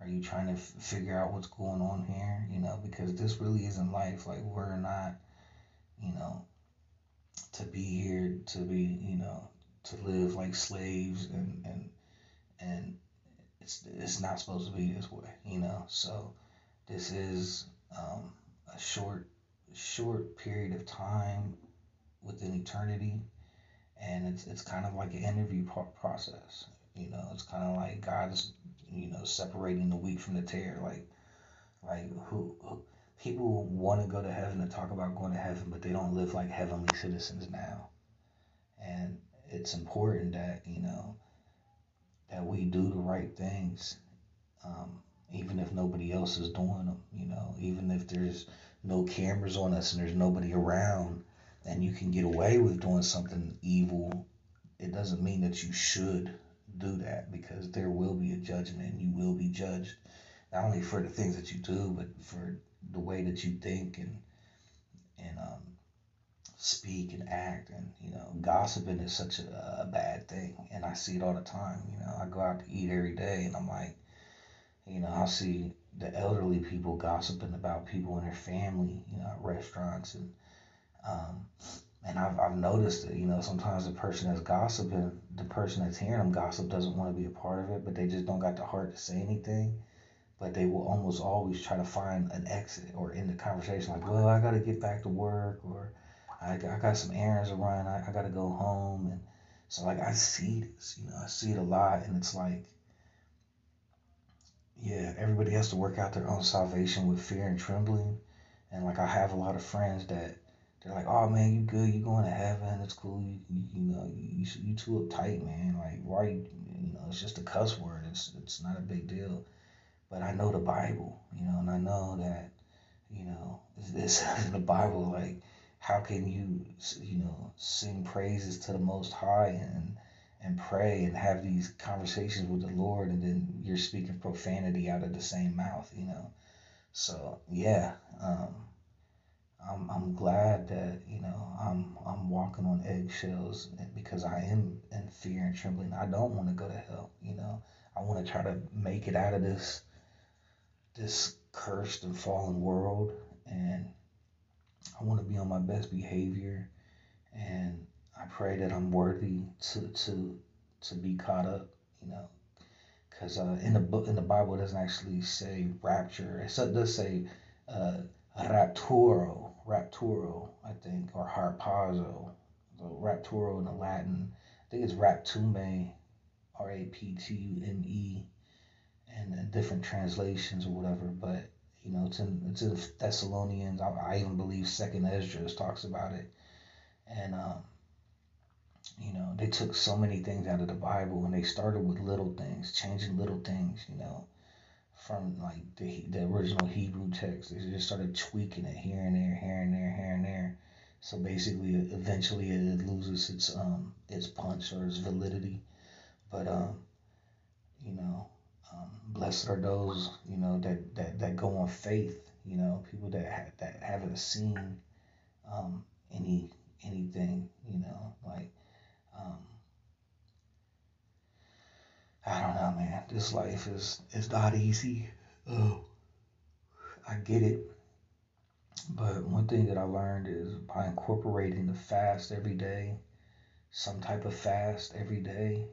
are 0.00 0.08
you 0.08 0.22
trying 0.22 0.46
to 0.46 0.54
f- 0.54 0.60
figure 0.60 1.18
out 1.18 1.32
what's 1.32 1.46
going 1.46 1.82
on 1.82 2.04
here? 2.04 2.46
You 2.50 2.60
know, 2.60 2.80
because 2.82 3.14
this 3.14 3.40
really 3.40 3.66
isn't 3.66 3.92
life. 3.92 4.26
Like, 4.26 4.40
we're 4.40 4.76
not, 4.76 5.16
you 6.02 6.12
know, 6.14 6.46
to 7.52 7.64
be 7.64 8.00
here, 8.00 8.38
to 8.46 8.58
be, 8.58 8.98
you 9.02 9.16
know, 9.16 9.50
to 9.84 9.96
live 9.96 10.34
like 10.34 10.54
slaves 10.54 11.26
and, 11.26 11.62
and, 11.66 11.90
and 12.60 12.96
it's, 13.60 13.84
it's 13.94 14.20
not 14.20 14.40
supposed 14.40 14.70
to 14.70 14.76
be 14.76 14.92
this 14.92 15.12
way, 15.12 15.28
you 15.44 15.58
know? 15.58 15.84
So 15.88 16.32
this 16.90 17.12
is 17.12 17.66
um, 17.96 18.32
a 18.74 18.78
short, 18.78 19.28
short 19.72 20.36
period 20.36 20.74
of 20.74 20.84
time 20.84 21.56
within 22.22 22.54
eternity. 22.54 23.20
And 24.02 24.26
it's, 24.26 24.46
it's 24.46 24.62
kind 24.62 24.84
of 24.84 24.94
like 24.94 25.12
an 25.12 25.22
interview 25.22 25.66
process. 26.00 26.66
You 26.94 27.10
know, 27.10 27.28
it's 27.32 27.42
kind 27.42 27.64
of 27.64 27.76
like 27.76 28.04
God's 28.04 28.52
you 28.92 29.10
know, 29.10 29.24
separating 29.24 29.88
the 29.88 29.96
wheat 29.96 30.20
from 30.20 30.34
the 30.34 30.42
tare. 30.42 30.78
Like, 30.82 31.06
like 31.86 32.10
who, 32.26 32.56
who 32.62 32.82
people 33.22 33.64
want 33.64 34.00
to 34.00 34.08
go 34.08 34.22
to 34.22 34.32
heaven 34.32 34.60
and 34.60 34.70
talk 34.70 34.90
about 34.90 35.14
going 35.14 35.32
to 35.32 35.38
heaven, 35.38 35.64
but 35.68 35.82
they 35.82 35.90
don't 35.90 36.14
live 36.14 36.34
like 36.34 36.50
heavenly 36.50 36.92
citizens 36.92 37.48
now. 37.50 37.90
And 38.82 39.18
it's 39.48 39.74
important 39.74 40.32
that 40.32 40.62
you 40.66 40.80
know 40.82 41.16
that 42.30 42.44
we 42.44 42.64
do 42.64 42.88
the 42.88 42.96
right 42.96 43.36
things, 43.36 43.96
um, 44.64 45.02
even 45.32 45.58
if 45.58 45.72
nobody 45.72 46.12
else 46.12 46.38
is 46.38 46.50
doing 46.50 46.86
them. 46.86 47.02
You 47.12 47.26
know, 47.26 47.54
even 47.58 47.90
if 47.90 48.08
there's 48.08 48.46
no 48.82 49.04
cameras 49.04 49.56
on 49.56 49.74
us 49.74 49.92
and 49.92 50.02
there's 50.02 50.16
nobody 50.16 50.52
around, 50.52 51.24
and 51.64 51.84
you 51.84 51.92
can 51.92 52.10
get 52.10 52.24
away 52.24 52.58
with 52.58 52.80
doing 52.80 53.02
something 53.02 53.56
evil, 53.62 54.26
it 54.78 54.92
doesn't 54.92 55.22
mean 55.22 55.42
that 55.42 55.62
you 55.62 55.72
should 55.72 56.34
do 56.78 56.96
that 56.96 57.30
because 57.30 57.70
there 57.70 57.90
will 57.90 58.14
be 58.14 58.32
a 58.32 58.36
judgment 58.36 58.92
and 58.92 59.00
you 59.00 59.10
will 59.10 59.34
be 59.34 59.48
judged 59.48 59.94
not 60.52 60.64
only 60.64 60.80
for 60.80 61.02
the 61.02 61.08
things 61.08 61.36
that 61.36 61.52
you 61.52 61.58
do 61.58 61.90
but 61.96 62.06
for 62.24 62.56
the 62.92 63.00
way 63.00 63.22
that 63.22 63.44
you 63.44 63.52
think 63.56 63.98
and 63.98 64.16
and 65.18 65.38
um, 65.38 65.60
speak 66.56 67.12
and 67.12 67.28
act 67.28 67.70
and 67.70 67.92
you 68.00 68.10
know 68.10 68.32
gossiping 68.40 69.00
is 69.00 69.12
such 69.12 69.38
a, 69.38 69.82
a 69.82 69.86
bad 69.86 70.26
thing 70.28 70.56
and 70.70 70.84
I 70.84 70.94
see 70.94 71.16
it 71.16 71.22
all 71.22 71.34
the 71.34 71.42
time 71.42 71.82
you 71.92 71.98
know 71.98 72.16
I 72.20 72.26
go 72.26 72.40
out 72.40 72.60
to 72.60 72.70
eat 72.70 72.90
every 72.90 73.14
day 73.14 73.44
and 73.44 73.56
I'm 73.56 73.68
like 73.68 73.96
you 74.90 75.00
know 75.00 75.12
I 75.12 75.26
see 75.26 75.72
the 75.96 76.14
elderly 76.16 76.58
people 76.58 76.96
gossiping 76.96 77.54
about 77.54 77.86
people 77.86 78.18
in 78.18 78.24
their 78.24 78.34
family 78.34 79.02
you 79.10 79.18
know 79.18 79.30
at 79.30 79.42
restaurants 79.42 80.14
and 80.14 80.30
um, 81.06 81.46
and 82.02 82.18
I've, 82.18 82.38
I've 82.38 82.56
noticed 82.56 83.06
that, 83.06 83.16
you 83.16 83.26
know, 83.26 83.40
sometimes 83.40 83.84
the 83.84 83.90
person 83.90 84.28
that's 84.28 84.40
gossiping, 84.40 85.20
the 85.34 85.44
person 85.44 85.82
that's 85.82 85.98
hearing 85.98 86.18
them 86.18 86.32
gossip 86.32 86.68
doesn't 86.68 86.96
want 86.96 87.14
to 87.14 87.18
be 87.18 87.26
a 87.26 87.30
part 87.30 87.62
of 87.62 87.70
it, 87.70 87.84
but 87.84 87.94
they 87.94 88.06
just 88.06 88.24
don't 88.24 88.38
got 88.38 88.56
the 88.56 88.64
heart 88.64 88.92
to 88.92 88.98
say 88.98 89.20
anything. 89.20 89.82
But 90.38 90.54
they 90.54 90.64
will 90.64 90.82
almost 90.82 91.20
always 91.20 91.62
try 91.62 91.76
to 91.76 91.84
find 91.84 92.32
an 92.32 92.48
exit 92.48 92.92
or 92.94 93.12
end 93.12 93.28
the 93.28 93.34
conversation 93.34 93.92
like, 93.92 94.08
well, 94.08 94.26
I 94.26 94.40
got 94.40 94.52
to 94.52 94.60
get 94.60 94.80
back 94.80 95.02
to 95.02 95.10
work 95.10 95.60
or 95.62 95.92
I, 96.40 96.54
I 96.54 96.78
got 96.80 96.96
some 96.96 97.14
errands 97.14 97.50
to 97.50 97.56
run. 97.56 97.86
I, 97.86 98.02
I 98.08 98.12
got 98.12 98.22
to 98.22 98.30
go 98.30 98.48
home. 98.48 99.08
And 99.10 99.20
so, 99.68 99.84
like, 99.84 100.00
I 100.00 100.12
see 100.12 100.64
this, 100.74 100.96
you 100.96 101.10
know, 101.10 101.18
I 101.22 101.26
see 101.26 101.52
it 101.52 101.58
a 101.58 101.62
lot. 101.62 102.04
And 102.04 102.16
it's 102.16 102.34
like, 102.34 102.64
yeah, 104.80 105.12
everybody 105.18 105.52
has 105.52 105.70
to 105.70 105.76
work 105.76 105.98
out 105.98 106.12
their 106.12 106.28
own 106.28 106.42
salvation 106.42 107.06
with 107.08 107.20
fear 107.20 107.46
and 107.46 107.58
trembling. 107.58 108.18
And 108.72 108.84
like, 108.84 108.98
I 108.98 109.06
have 109.06 109.32
a 109.32 109.36
lot 109.36 109.56
of 109.56 109.62
friends 109.62 110.06
that, 110.06 110.36
they're 110.82 110.94
like, 110.94 111.06
"Oh 111.06 111.28
man, 111.28 111.52
you 111.52 111.60
good? 111.60 111.92
You 111.92 112.02
going 112.02 112.24
to 112.24 112.30
heaven? 112.30 112.80
It's 112.80 112.94
cool. 112.94 113.20
You, 113.20 113.38
you, 113.50 113.64
you 113.70 113.82
know, 113.82 114.10
you, 114.14 114.46
you 114.62 114.74
too 114.74 114.92
uptight, 114.92 115.44
man. 115.44 115.76
Like, 115.78 116.00
why? 116.02 116.24
You, 116.24 116.46
you 116.74 116.92
know, 116.94 117.00
it's 117.08 117.20
just 117.20 117.36
a 117.36 117.42
cuss 117.42 117.78
word. 117.78 118.04
It's 118.08 118.32
it's 118.42 118.62
not 118.62 118.78
a 118.78 118.80
big 118.80 119.06
deal." 119.06 119.44
But 120.10 120.22
I 120.22 120.32
know 120.32 120.50
the 120.50 120.58
Bible, 120.58 121.20
you 121.32 121.44
know, 121.44 121.58
and 121.60 121.70
I 121.70 121.78
know 121.78 122.16
that, 122.16 122.50
you 123.10 123.24
know, 123.24 123.60
this 123.76 124.22
in 124.44 124.52
the 124.52 124.58
Bible. 124.58 125.10
Like, 125.10 125.40
how 125.78 126.00
can 126.00 126.26
you, 126.26 126.64
you 126.98 127.18
know, 127.18 127.52
sing 127.56 128.04
praises 128.04 128.58
to 128.60 128.72
the 128.72 128.78
Most 128.78 129.12
High 129.12 129.48
and 129.74 129.96
and 130.42 130.58
pray 130.58 131.04
and 131.04 131.16
have 131.16 131.42
these 131.42 131.72
conversations 131.78 132.48
with 132.48 132.62
the 132.62 132.74
Lord, 132.74 133.10
and 133.10 133.22
then 133.22 133.60
you're 133.62 133.76
speaking 133.76 134.18
profanity 134.18 134.88
out 134.88 135.02
of 135.02 135.12
the 135.12 135.22
same 135.22 135.56
mouth, 135.56 135.90
you 135.94 136.06
know? 136.06 136.32
So 136.92 137.40
yeah. 137.50 137.94
Um, 138.20 138.54
I'm, 139.68 139.90
I'm 139.90 140.14
glad 140.14 140.68
that 140.68 141.00
you 141.06 141.20
know 141.20 141.48
I'm 141.58 141.96
I'm 142.06 142.30
walking 142.30 142.66
on 142.66 142.82
eggshells 142.86 143.66
because 143.94 144.24
I 144.24 144.40
am 144.40 144.80
in 144.90 145.08
fear 145.08 145.44
and 145.44 145.54
trembling. 145.54 145.92
I 145.92 146.06
don't 146.06 146.34
want 146.34 146.48
to 146.48 146.54
go 146.54 146.68
to 146.68 146.76
hell. 146.76 147.10
You 147.20 147.34
know, 147.34 147.62
I 147.96 148.02
want 148.02 148.24
to 148.24 148.30
try 148.30 148.42
to 148.42 148.56
make 148.72 149.06
it 149.06 149.16
out 149.16 149.34
of 149.34 149.42
this 149.42 149.82
this 150.94 151.36
cursed 151.52 152.04
and 152.04 152.16
fallen 152.16 152.60
world, 152.60 153.12
and 153.46 153.88
I 154.98 155.04
want 155.04 155.20
to 155.20 155.30
be 155.30 155.38
on 155.38 155.48
my 155.48 155.58
best 155.58 155.90
behavior. 155.90 156.68
And 157.32 157.86
I 158.20 158.26
pray 158.26 158.56
that 158.58 158.72
I'm 158.72 158.90
worthy 158.90 159.44
to 159.72 159.88
to 159.88 160.38
to 160.82 160.94
be 160.94 161.14
caught 161.14 161.46
up. 161.46 161.68
You 162.02 162.10
know, 162.10 162.28
because 163.08 163.38
uh, 163.38 163.58
in 163.62 163.74
the 163.74 163.80
book 163.80 164.06
in 164.06 164.14
the 164.14 164.22
Bible 164.22 164.56
doesn't 164.56 164.78
actually 164.78 165.22
say 165.22 165.68
rapture. 165.82 166.42
It 166.46 166.74
does 166.74 166.94
say 166.94 167.24
uh, 167.68 167.98
rapturo 168.38 169.50
Rapturo, 169.70 170.48
I 170.64 170.72
think, 170.72 171.10
or 171.14 171.24
Harpazo. 171.24 172.30
So 172.78 172.98
Rapturo 173.00 173.58
in 173.58 173.64
the 173.64 173.72
Latin. 173.72 174.32
I 174.66 174.70
think 174.70 174.84
it's 174.84 174.94
Raptume, 174.94 175.92
R 176.58 176.70
A 176.70 176.84
P 176.86 177.14
T 177.14 177.34
U 177.34 177.62
M 177.64 177.84
E, 177.86 178.24
and 179.14 179.50
different 179.52 179.84
translations 179.84 180.66
or 180.66 180.70
whatever. 180.70 181.06
But 181.06 181.50
you 181.84 181.92
know, 181.92 182.06
it's 182.06 182.18
in 182.18 182.42
it's 182.50 182.62
in 182.62 182.76
Thessalonians. 182.98 183.80
I, 183.80 183.90
I 183.90 184.16
even 184.18 184.36
believe 184.36 184.66
Second 184.66 185.06
Esdras 185.06 185.54
talks 185.54 185.84
about 185.84 186.12
it, 186.12 186.32
and 187.06 187.34
um, 187.34 187.62
you 188.98 189.12
know, 189.12 189.32
they 189.36 189.48
took 189.48 189.74
so 189.74 189.96
many 189.96 190.18
things 190.20 190.46
out 190.46 190.60
of 190.60 190.68
the 190.68 190.74
Bible, 190.74 191.24
and 191.24 191.34
they 191.34 191.42
started 191.42 191.80
with 191.80 192.00
little 192.00 192.34
things, 192.34 192.72
changing 192.72 193.16
little 193.16 193.40
things. 193.40 193.84
You 193.88 193.96
know, 193.98 194.26
from 194.94 195.38
like 195.40 195.76
the 195.76 196.06
the 196.10 196.24
original 196.24 196.66
Hebrew 196.66 197.10
text. 197.10 197.50
They 197.54 197.60
just 197.70 197.86
started 197.86 198.14
tweaking 198.16 198.64
it 198.64 198.76
here 198.76 199.00
and 199.00 199.14
there, 199.16 199.34
here 199.34 199.60
and 199.62 199.74
there, 199.74 199.90
here 199.92 200.14
and 200.14 200.24
there. 200.24 200.58
So 201.00 201.18
basically, 201.18 201.74
eventually, 201.74 202.50
it 202.50 202.86
loses 202.86 203.30
its 203.30 203.56
um 203.56 203.94
its 204.08 204.26
punch 204.28 204.72
or 204.72 204.84
its 204.86 204.98
validity. 204.98 205.62
But 206.30 206.48
um, 206.48 206.80
you 207.80 207.92
know, 207.92 208.28
um, 208.72 208.90
blessed 209.08 209.48
are 209.48 209.60
those 209.60 210.10
you 210.28 210.36
know 210.36 210.58
that 210.60 210.94
that 210.94 211.18
that 211.18 211.36
go 211.36 211.56
on 211.58 211.68
faith. 211.68 212.30
You 212.44 212.56
know, 212.56 212.84
people 212.90 213.10
that 213.10 213.26
ha- 213.30 213.52
that 213.58 213.82
haven't 213.82 214.18
seen 214.18 214.80
um 215.50 215.84
any 216.12 216.50
anything. 216.84 217.48
You 217.68 217.78
know, 217.80 218.14
like 218.24 218.52
um. 219.20 219.38
I 222.26 222.40
don't 222.40 222.54
know, 222.54 222.72
man. 222.76 223.04
This 223.08 223.32
life 223.32 223.66
is 223.66 224.00
is 224.12 224.30
not 224.30 224.54
easy. 224.54 225.10
Oh, 225.48 225.84
I 227.08 227.14
get 227.16 227.42
it. 227.42 227.70
But 228.90 229.24
one 229.24 229.46
thing 229.46 229.66
that 229.66 229.78
I 229.78 229.82
learned 229.82 230.26
is 230.28 230.54
by 230.54 230.86
incorporating 230.86 231.66
the 231.66 231.74
fast 231.74 232.32
every 232.32 232.54
day, 232.54 232.98
some 233.70 234.00
type 234.00 234.24
of 234.24 234.34
fast 234.34 234.94
every 234.94 235.20
day, 235.20 235.66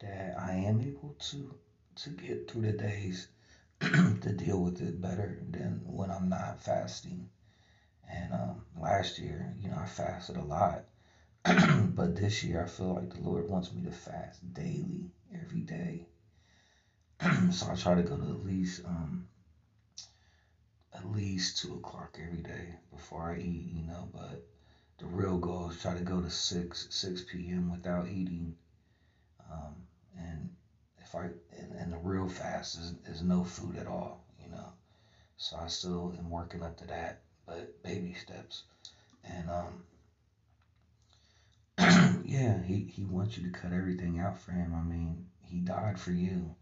that 0.00 0.38
I 0.38 0.52
am 0.52 0.80
able 0.80 1.14
to 1.30 1.54
to 1.96 2.10
get 2.10 2.50
through 2.50 2.62
the 2.62 2.72
days 2.72 3.28
to 3.80 4.32
deal 4.32 4.60
with 4.62 4.80
it 4.80 5.00
better 5.00 5.40
than 5.50 5.82
when 5.86 6.10
I'm 6.10 6.28
not 6.28 6.60
fasting. 6.62 7.28
And 8.08 8.32
um, 8.34 8.64
last 8.78 9.18
year, 9.18 9.54
you 9.58 9.68
know, 9.70 9.78
I 9.78 9.86
fasted 9.86 10.36
a 10.36 10.44
lot. 10.44 10.84
but 11.94 12.16
this 12.16 12.42
year, 12.42 12.62
I 12.62 12.66
feel 12.66 12.94
like 12.94 13.12
the 13.12 13.20
Lord 13.20 13.48
wants 13.48 13.72
me 13.72 13.82
to 13.82 13.90
fast 13.90 14.52
daily, 14.54 15.10
every 15.34 15.60
day. 15.60 16.06
so 17.50 17.70
I 17.70 17.74
try 17.74 17.94
to 17.94 18.02
go 18.02 18.16
to 18.16 18.24
at 18.30 18.44
least 18.44 18.80
um, 18.84 19.26
at 20.94 21.04
least 21.04 21.58
two 21.58 21.74
o'clock 21.74 22.18
every 22.22 22.40
day 22.40 22.76
before 22.90 23.30
I 23.30 23.36
eat, 23.36 23.68
you 23.72 23.82
know. 23.82 24.08
But 24.12 24.46
the 24.98 25.06
real 25.06 25.36
goal 25.36 25.68
is 25.70 25.80
try 25.80 25.94
to 25.94 26.00
go 26.00 26.20
to 26.20 26.30
six 26.30 26.86
six 26.90 27.20
p.m. 27.22 27.70
without 27.70 28.08
eating. 28.08 28.54
Um, 29.50 29.84
and 30.16 30.50
if 30.98 31.14
I 31.14 31.24
and, 31.58 31.72
and 31.78 31.92
the 31.92 31.98
real 31.98 32.28
fast 32.28 32.76
is, 32.76 32.92
is 33.04 33.20
no 33.22 33.44
food 33.44 33.76
at 33.76 33.86
all, 33.86 34.24
you 34.38 34.48
know. 34.48 34.72
So 35.36 35.56
I 35.56 35.66
still 35.66 36.14
am 36.16 36.30
working 36.30 36.62
up 36.62 36.76
to 36.78 36.86
that, 36.86 37.20
but 37.46 37.82
baby 37.82 38.14
steps. 38.14 38.62
And 39.24 39.50
um, 39.50 39.82
yeah, 42.24 42.62
he, 42.62 42.90
he 42.90 43.04
wants 43.04 43.36
you 43.36 43.44
to 43.44 43.58
cut 43.58 43.72
everything 43.72 44.18
out 44.18 44.38
for 44.38 44.52
him. 44.52 44.74
I 44.74 44.82
mean, 44.82 45.26
he 45.42 45.60
died 45.60 45.98
for 45.98 46.10
you, 46.10 46.54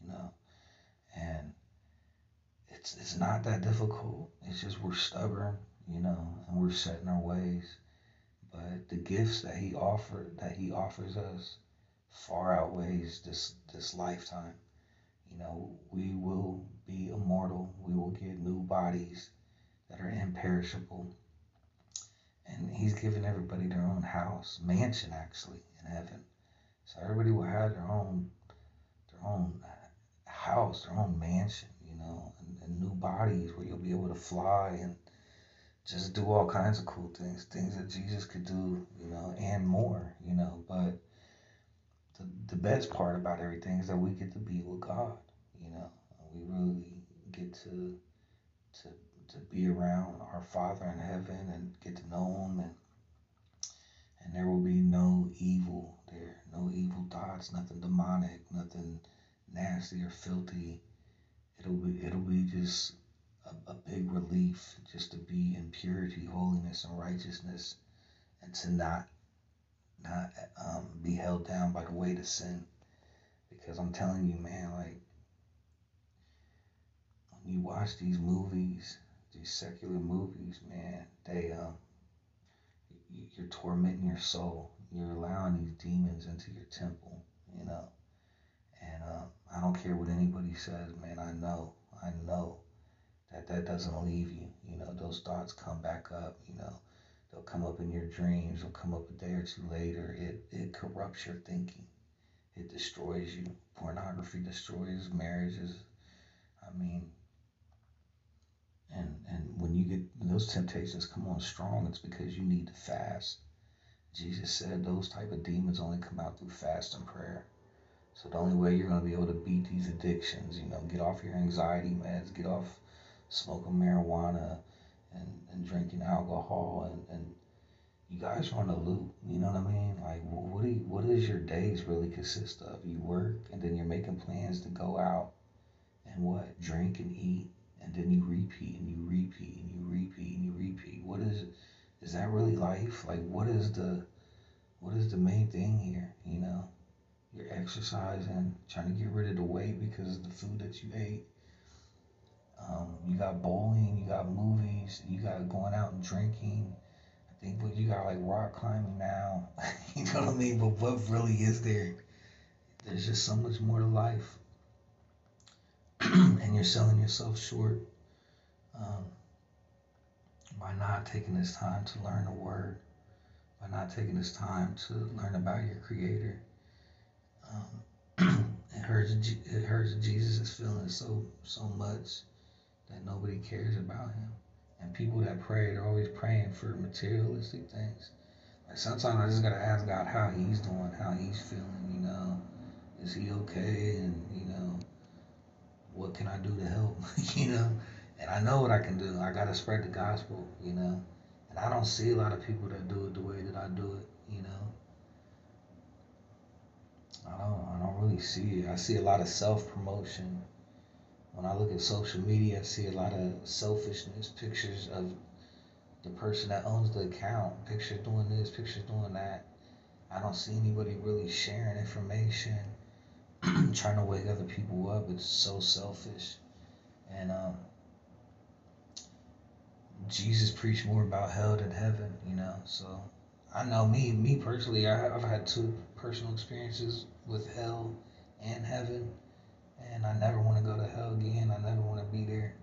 you 0.00 0.08
know. 0.08 0.32
And 1.14 1.52
it's 2.68 2.96
it's 2.96 3.16
not 3.16 3.44
that 3.44 3.62
difficult. 3.62 4.30
It's 4.42 4.60
just 4.60 4.80
we're 4.80 4.94
stubborn, 4.94 5.58
you 5.88 6.00
know, 6.00 6.38
and 6.48 6.56
we're 6.56 6.70
set 6.70 7.00
in 7.00 7.08
our 7.08 7.20
ways. 7.20 7.76
But 8.50 8.88
the 8.88 8.96
gifts 8.96 9.42
that 9.42 9.56
he 9.56 9.74
offered 9.74 10.38
that 10.38 10.56
he 10.56 10.72
offers 10.72 11.16
us 11.16 11.56
far 12.10 12.58
outweighs 12.58 13.20
this 13.24 13.54
this 13.72 13.94
lifetime. 13.94 14.54
You 15.30 15.38
know, 15.38 15.78
we 15.90 16.14
will 16.14 16.66
be 16.86 17.10
immortal. 17.10 17.74
We 17.78 17.94
will 17.94 18.10
get 18.10 18.38
new 18.38 18.62
bodies 18.62 19.30
that 19.88 20.00
are 20.00 20.10
imperishable. 20.10 21.16
And 22.56 22.74
he's 22.74 22.94
given 22.94 23.24
everybody 23.24 23.66
their 23.66 23.82
own 23.82 24.02
house, 24.02 24.60
mansion 24.62 25.12
actually, 25.12 25.60
in 25.80 25.90
heaven. 25.90 26.20
So 26.84 26.98
everybody 27.02 27.30
will 27.30 27.44
have 27.44 27.74
their 27.74 27.88
own 27.88 28.30
their 29.12 29.20
own 29.24 29.60
uh, 29.64 30.30
house, 30.30 30.84
their 30.84 30.96
own 30.96 31.18
mansion, 31.18 31.68
you 31.84 31.96
know, 31.96 32.32
and, 32.40 32.62
and 32.62 32.80
new 32.80 32.94
bodies 32.94 33.50
where 33.54 33.66
you'll 33.66 33.78
be 33.78 33.90
able 33.90 34.08
to 34.08 34.14
fly 34.14 34.78
and 34.80 34.96
just 35.84 36.14
do 36.14 36.32
all 36.32 36.48
kinds 36.48 36.78
of 36.78 36.86
cool 36.86 37.12
things, 37.16 37.44
things 37.44 37.76
that 37.76 37.88
Jesus 37.88 38.24
could 38.24 38.44
do, 38.44 38.84
you 38.98 39.08
know, 39.08 39.34
and 39.38 39.66
more, 39.66 40.14
you 40.24 40.34
know. 40.34 40.64
But 40.68 40.98
the, 42.18 42.26
the 42.48 42.56
best 42.56 42.90
part 42.90 43.16
about 43.16 43.40
everything 43.40 43.78
is 43.78 43.86
that 43.88 43.96
we 43.96 44.10
get 44.10 44.32
to 44.32 44.38
be 44.38 44.60
with 44.60 44.80
God, 44.80 45.16
you 45.62 45.70
know. 45.70 45.90
We 46.32 46.42
really 46.42 46.84
get 47.30 47.54
to 47.64 47.96
to 48.82 48.88
to 49.36 49.54
be 49.54 49.68
around 49.68 50.20
our 50.32 50.42
Father 50.52 50.86
in 50.86 50.98
heaven 50.98 51.50
and 51.52 51.74
get 51.84 51.96
to 51.96 52.08
know 52.08 52.46
Him, 52.46 52.60
and 52.60 52.74
and 54.26 54.34
there 54.34 54.46
will 54.46 54.60
be 54.60 54.80
no 54.80 55.30
evil 55.38 55.98
there, 56.10 56.42
no 56.52 56.68
evil 56.72 57.06
thoughts, 57.10 57.52
nothing 57.52 57.80
demonic, 57.80 58.40
nothing 58.50 58.98
nasty 59.52 60.02
or 60.02 60.10
filthy. 60.10 60.80
It'll 61.60 61.74
be 61.74 62.04
it'll 62.04 62.20
be 62.20 62.42
just 62.42 62.94
a, 63.44 63.70
a 63.70 63.74
big 63.74 64.10
relief 64.10 64.74
just 64.90 65.12
to 65.12 65.16
be 65.16 65.54
in 65.54 65.70
purity, 65.70 66.24
holiness, 66.24 66.84
and 66.84 66.98
righteousness, 66.98 67.76
and 68.42 68.54
to 68.54 68.72
not 68.72 69.06
not 70.02 70.30
um, 70.64 70.88
be 71.02 71.14
held 71.14 71.46
down 71.46 71.72
by 71.72 71.84
the 71.84 71.92
weight 71.92 72.18
of 72.18 72.26
sin. 72.26 72.64
Because 73.48 73.78
I'm 73.78 73.92
telling 73.92 74.28
you, 74.28 74.36
man, 74.36 74.72
like 74.72 75.00
when 77.30 77.54
you 77.54 77.60
watch 77.60 77.96
these 77.98 78.18
movies, 78.18 78.98
these 79.36 79.52
secular 79.52 79.94
movies, 79.94 80.60
man, 80.68 81.06
they 81.24 81.52
um, 81.52 81.74
you're 83.36 83.48
tormenting 83.48 84.06
your 84.06 84.18
soul. 84.18 84.72
You're 84.90 85.10
allowing 85.10 85.58
these 85.58 85.74
demons 85.74 86.26
into 86.26 86.52
your 86.52 86.64
temple, 86.64 87.24
you 87.56 87.64
know. 87.64 87.88
And 88.80 89.02
uh, 89.02 89.24
I 89.54 89.60
don't 89.60 89.80
care 89.82 89.96
what 89.96 90.08
anybody 90.08 90.54
says, 90.54 90.94
man. 91.00 91.18
I 91.18 91.32
know, 91.32 91.74
I 92.02 92.10
know 92.24 92.58
that 93.32 93.48
that 93.48 93.66
doesn't 93.66 94.04
leave 94.04 94.30
you. 94.30 94.48
You 94.68 94.78
know, 94.78 94.92
those 94.94 95.22
thoughts 95.24 95.52
come 95.52 95.80
back 95.82 96.08
up. 96.12 96.38
You 96.46 96.58
know, 96.58 96.78
they'll 97.32 97.42
come 97.42 97.64
up 97.64 97.80
in 97.80 97.90
your 97.90 98.06
dreams. 98.06 98.62
They'll 98.62 98.70
come 98.70 98.94
up 98.94 99.08
a 99.10 99.12
day 99.12 99.32
or 99.32 99.42
two 99.42 99.62
later. 99.70 100.16
It 100.18 100.44
it 100.50 100.72
corrupts 100.72 101.26
your 101.26 101.36
thinking. 101.46 101.84
It 102.54 102.70
destroys 102.70 103.34
you. 103.34 103.54
Pornography 103.74 104.40
destroys 104.40 105.10
marriages. 105.12 105.74
I 106.62 106.76
mean, 106.76 107.10
and 108.92 109.14
and 109.28 109.52
when 109.56 109.74
you 109.74 109.84
get 109.84 110.00
those 110.20 110.46
temptations 110.46 111.06
come 111.06 111.26
on 111.28 111.40
strong, 111.40 111.86
it's 111.86 111.98
because 111.98 112.36
you 112.36 112.44
need 112.44 112.66
to 112.66 112.72
fast. 112.72 113.38
Jesus 114.14 114.50
said 114.50 114.84
those 114.84 115.08
type 115.08 115.32
of 115.32 115.42
demons 115.42 115.80
only 115.80 115.98
come 115.98 116.20
out 116.20 116.38
through 116.38 116.50
fast 116.50 116.94
and 116.94 117.06
prayer. 117.06 117.44
So 118.14 118.28
the 118.28 118.38
only 118.38 118.54
way 118.54 118.74
you're 118.74 118.88
going 118.88 119.00
to 119.00 119.06
be 119.06 119.12
able 119.12 119.26
to 119.26 119.34
beat 119.34 119.68
these 119.68 119.88
addictions, 119.88 120.58
you 120.58 120.66
know, 120.68 120.80
get 120.88 121.00
off 121.00 121.22
your 121.22 121.34
anxiety 121.34 121.90
meds, 121.90 122.32
get 122.32 122.46
off 122.46 122.80
smoking 123.28 123.74
marijuana 123.74 124.58
and, 125.12 125.42
and 125.52 125.66
drinking 125.66 126.02
alcohol 126.02 126.90
and, 126.90 127.14
and 127.14 127.34
you 128.08 128.20
guys 128.20 128.52
are 128.52 128.60
on 128.60 128.70
a 128.70 128.78
loop. 128.78 129.12
You 129.26 129.38
know 129.38 129.48
what 129.48 129.56
I 129.56 129.60
mean? 129.60 130.00
Like, 130.02 130.22
what 130.22 130.62
do 130.62 130.68
you, 130.68 130.84
what 130.86 131.06
does 131.06 131.28
your 131.28 131.40
days 131.40 131.84
really 131.84 132.08
consist 132.08 132.62
of? 132.62 132.84
You 132.84 132.98
work, 132.98 133.48
and 133.52 133.60
then 133.60 133.76
you're 133.76 133.86
making 133.86 134.20
plans 134.20 134.60
to 134.60 134.68
go 134.68 134.98
out 134.98 135.32
and 136.06 136.22
what? 136.22 136.60
Drink 136.60 137.00
and 137.00 137.12
eat, 137.12 137.50
and 137.86 137.94
then 137.94 138.10
you 138.10 138.24
repeat 138.24 138.78
and 138.80 138.90
you 138.90 138.98
repeat 139.06 139.62
and 139.62 139.70
you 139.70 139.86
repeat 139.86 140.36
and 140.36 140.44
you 140.44 140.52
repeat. 140.52 141.02
What 141.04 141.20
is 141.20 141.44
is 142.02 142.12
that 142.12 142.28
really 142.28 142.56
life? 142.56 143.06
Like, 143.06 143.24
what 143.26 143.48
is 143.48 143.72
the 143.72 144.04
what 144.80 144.94
is 144.94 145.10
the 145.10 145.16
main 145.16 145.46
thing 145.48 145.78
here? 145.78 146.12
You 146.24 146.40
know, 146.40 146.68
you're 147.32 147.52
exercising, 147.52 148.54
trying 148.68 148.88
to 148.88 148.92
get 148.92 149.10
rid 149.10 149.30
of 149.30 149.36
the 149.36 149.42
weight 149.42 149.80
because 149.80 150.16
of 150.16 150.24
the 150.24 150.30
food 150.30 150.58
that 150.58 150.82
you 150.82 150.90
ate. 150.94 151.24
Um, 152.60 152.96
you 153.06 153.16
got 153.16 153.42
bowling, 153.42 153.98
you 154.02 154.08
got 154.12 154.30
movies, 154.30 155.02
you 155.08 155.20
got 155.20 155.48
going 155.48 155.74
out 155.74 155.92
and 155.92 156.02
drinking. 156.02 156.74
I 157.30 157.44
think 157.44 157.62
what 157.62 157.76
you 157.76 157.86
got 157.86 158.06
like 158.06 158.18
rock 158.20 158.54
climbing 158.54 158.98
now. 158.98 159.48
you 159.94 160.04
know 160.04 160.20
what 160.20 160.28
I 160.30 160.32
mean? 160.32 160.58
But 160.58 160.80
what 160.80 161.08
really 161.08 161.34
is 161.34 161.62
there? 161.62 161.94
There's 162.84 163.06
just 163.06 163.24
so 163.24 163.36
much 163.36 163.60
more 163.60 163.80
to 163.80 163.86
life. 163.86 164.38
and 166.42 166.54
you're 166.54 166.64
selling 166.64 167.00
yourself 167.00 167.38
short 167.38 167.80
um, 168.78 169.04
by 170.60 170.72
not 170.74 171.06
taking 171.06 171.34
this 171.34 171.56
time 171.56 171.84
to 171.84 171.98
learn 172.00 172.24
the 172.24 172.30
word, 172.30 172.78
by 173.60 173.68
not 173.68 173.90
taking 173.90 174.14
this 174.14 174.32
time 174.32 174.74
to 174.86 174.94
learn 175.16 175.34
about 175.34 175.64
your 175.64 175.76
creator. 175.76 176.40
Um, 177.50 178.56
it 178.74 178.82
hurts. 178.82 179.12
It 179.12 179.64
hurts. 179.64 179.94
Jesus 179.94 180.38
is 180.38 180.54
feeling 180.54 180.88
so 180.88 181.24
so 181.42 181.64
much 181.76 182.20
that 182.90 183.04
nobody 183.04 183.38
cares 183.38 183.76
about 183.76 184.12
him. 184.14 184.30
And 184.80 184.94
people 184.94 185.18
that 185.20 185.40
pray, 185.40 185.72
they're 185.72 185.86
always 185.86 186.08
praying 186.08 186.52
for 186.52 186.66
materialistic 186.76 187.68
things. 187.70 188.10
Like 188.68 188.78
sometimes 188.78 189.20
I 189.20 189.26
just 189.26 189.42
gotta 189.42 189.56
ask 189.56 189.86
God 189.86 190.06
how 190.06 190.30
He's 190.30 190.60
doing, 190.60 190.92
how 190.98 191.12
He's 191.12 191.40
feeling. 191.48 191.90
You 191.90 192.00
know, 192.00 192.40
is 193.02 193.14
He 193.14 193.30
okay? 193.30 193.96
And 193.96 194.24
you 194.32 194.46
know, 194.46 194.78
what 195.96 196.14
can 196.14 196.28
I 196.28 196.38
do 196.38 196.54
to 196.56 196.64
help? 196.64 197.02
you 197.34 197.52
know, 197.52 197.70
and 198.20 198.30
I 198.30 198.40
know 198.40 198.60
what 198.60 198.70
I 198.70 198.78
can 198.78 198.98
do. 198.98 199.18
I 199.20 199.32
gotta 199.32 199.54
spread 199.54 199.84
the 199.84 199.88
gospel. 199.88 200.46
You 200.62 200.72
know, 200.72 201.02
and 201.50 201.58
I 201.58 201.68
don't 201.70 201.86
see 201.86 202.10
a 202.10 202.16
lot 202.16 202.32
of 202.32 202.46
people 202.46 202.68
that 202.68 202.88
do 202.88 203.06
it 203.06 203.14
the 203.14 203.20
way 203.20 203.42
that 203.42 203.56
I 203.56 203.68
do 203.68 203.96
it. 203.98 204.08
You 204.34 204.42
know. 204.42 204.48
I 207.26 207.38
don't, 207.38 207.68
I 207.74 207.78
don't 207.84 208.00
really 208.00 208.20
see 208.20 208.60
it. 208.60 208.68
I 208.68 208.76
see 208.76 208.96
a 208.96 209.02
lot 209.02 209.20
of 209.20 209.28
self 209.28 209.72
promotion 209.72 210.42
when 211.36 211.44
I 211.44 211.52
look 211.52 211.70
at 211.70 211.82
social 211.82 212.20
media, 212.22 212.60
I 212.60 212.62
see 212.62 212.86
a 212.86 212.92
lot 212.92 213.12
of 213.12 213.34
selfishness, 213.44 214.28
pictures 214.28 214.88
of 214.90 215.12
the 216.02 216.08
person 216.08 216.48
that 216.48 216.64
owns 216.64 216.94
the 216.94 217.00
account, 217.00 217.66
pictures 217.66 217.98
doing 217.98 218.30
this, 218.30 218.48
pictures 218.48 218.84
doing 218.84 219.12
that. 219.12 219.44
I 220.10 220.18
don't 220.18 220.34
see 220.34 220.56
anybody 220.56 220.96
really 220.98 221.28
sharing 221.28 221.76
information, 221.76 222.58
trying 223.74 223.96
to 223.96 224.04
wake 224.04 224.26
other 224.26 224.44
people 224.44 224.90
up. 224.90 225.10
It's 225.10 225.24
so 225.24 225.60
selfish. 225.60 226.34
And 227.14 227.30
um, 227.30 227.56
Jesus 230.08 230.50
preached 230.50 230.86
more 230.86 231.02
about 231.02 231.30
hell 231.30 231.56
than 231.56 231.70
heaven, 231.70 232.12
you 232.26 232.36
know. 232.36 232.54
So 232.64 233.00
I 233.54 233.64
know 233.64 233.86
me, 233.86 234.12
me 234.12 234.36
personally, 234.36 234.86
I've 234.86 235.22
had 235.22 235.46
two 235.46 235.76
personal 235.96 236.32
experiences 236.32 237.06
with 237.26 237.54
hell 237.54 237.96
and 238.42 238.64
heaven 238.64 239.10
and 239.92 240.06
I 240.06 240.12
never 240.14 240.40
want 240.40 240.58
to 240.58 240.64
go 240.64 240.76
to 240.76 240.86
hell 240.86 241.14
again. 241.14 241.52
I 241.56 241.60
never 241.60 241.80
want 241.80 242.00
to 242.00 242.16
be 242.16 242.24
there. 242.24 242.54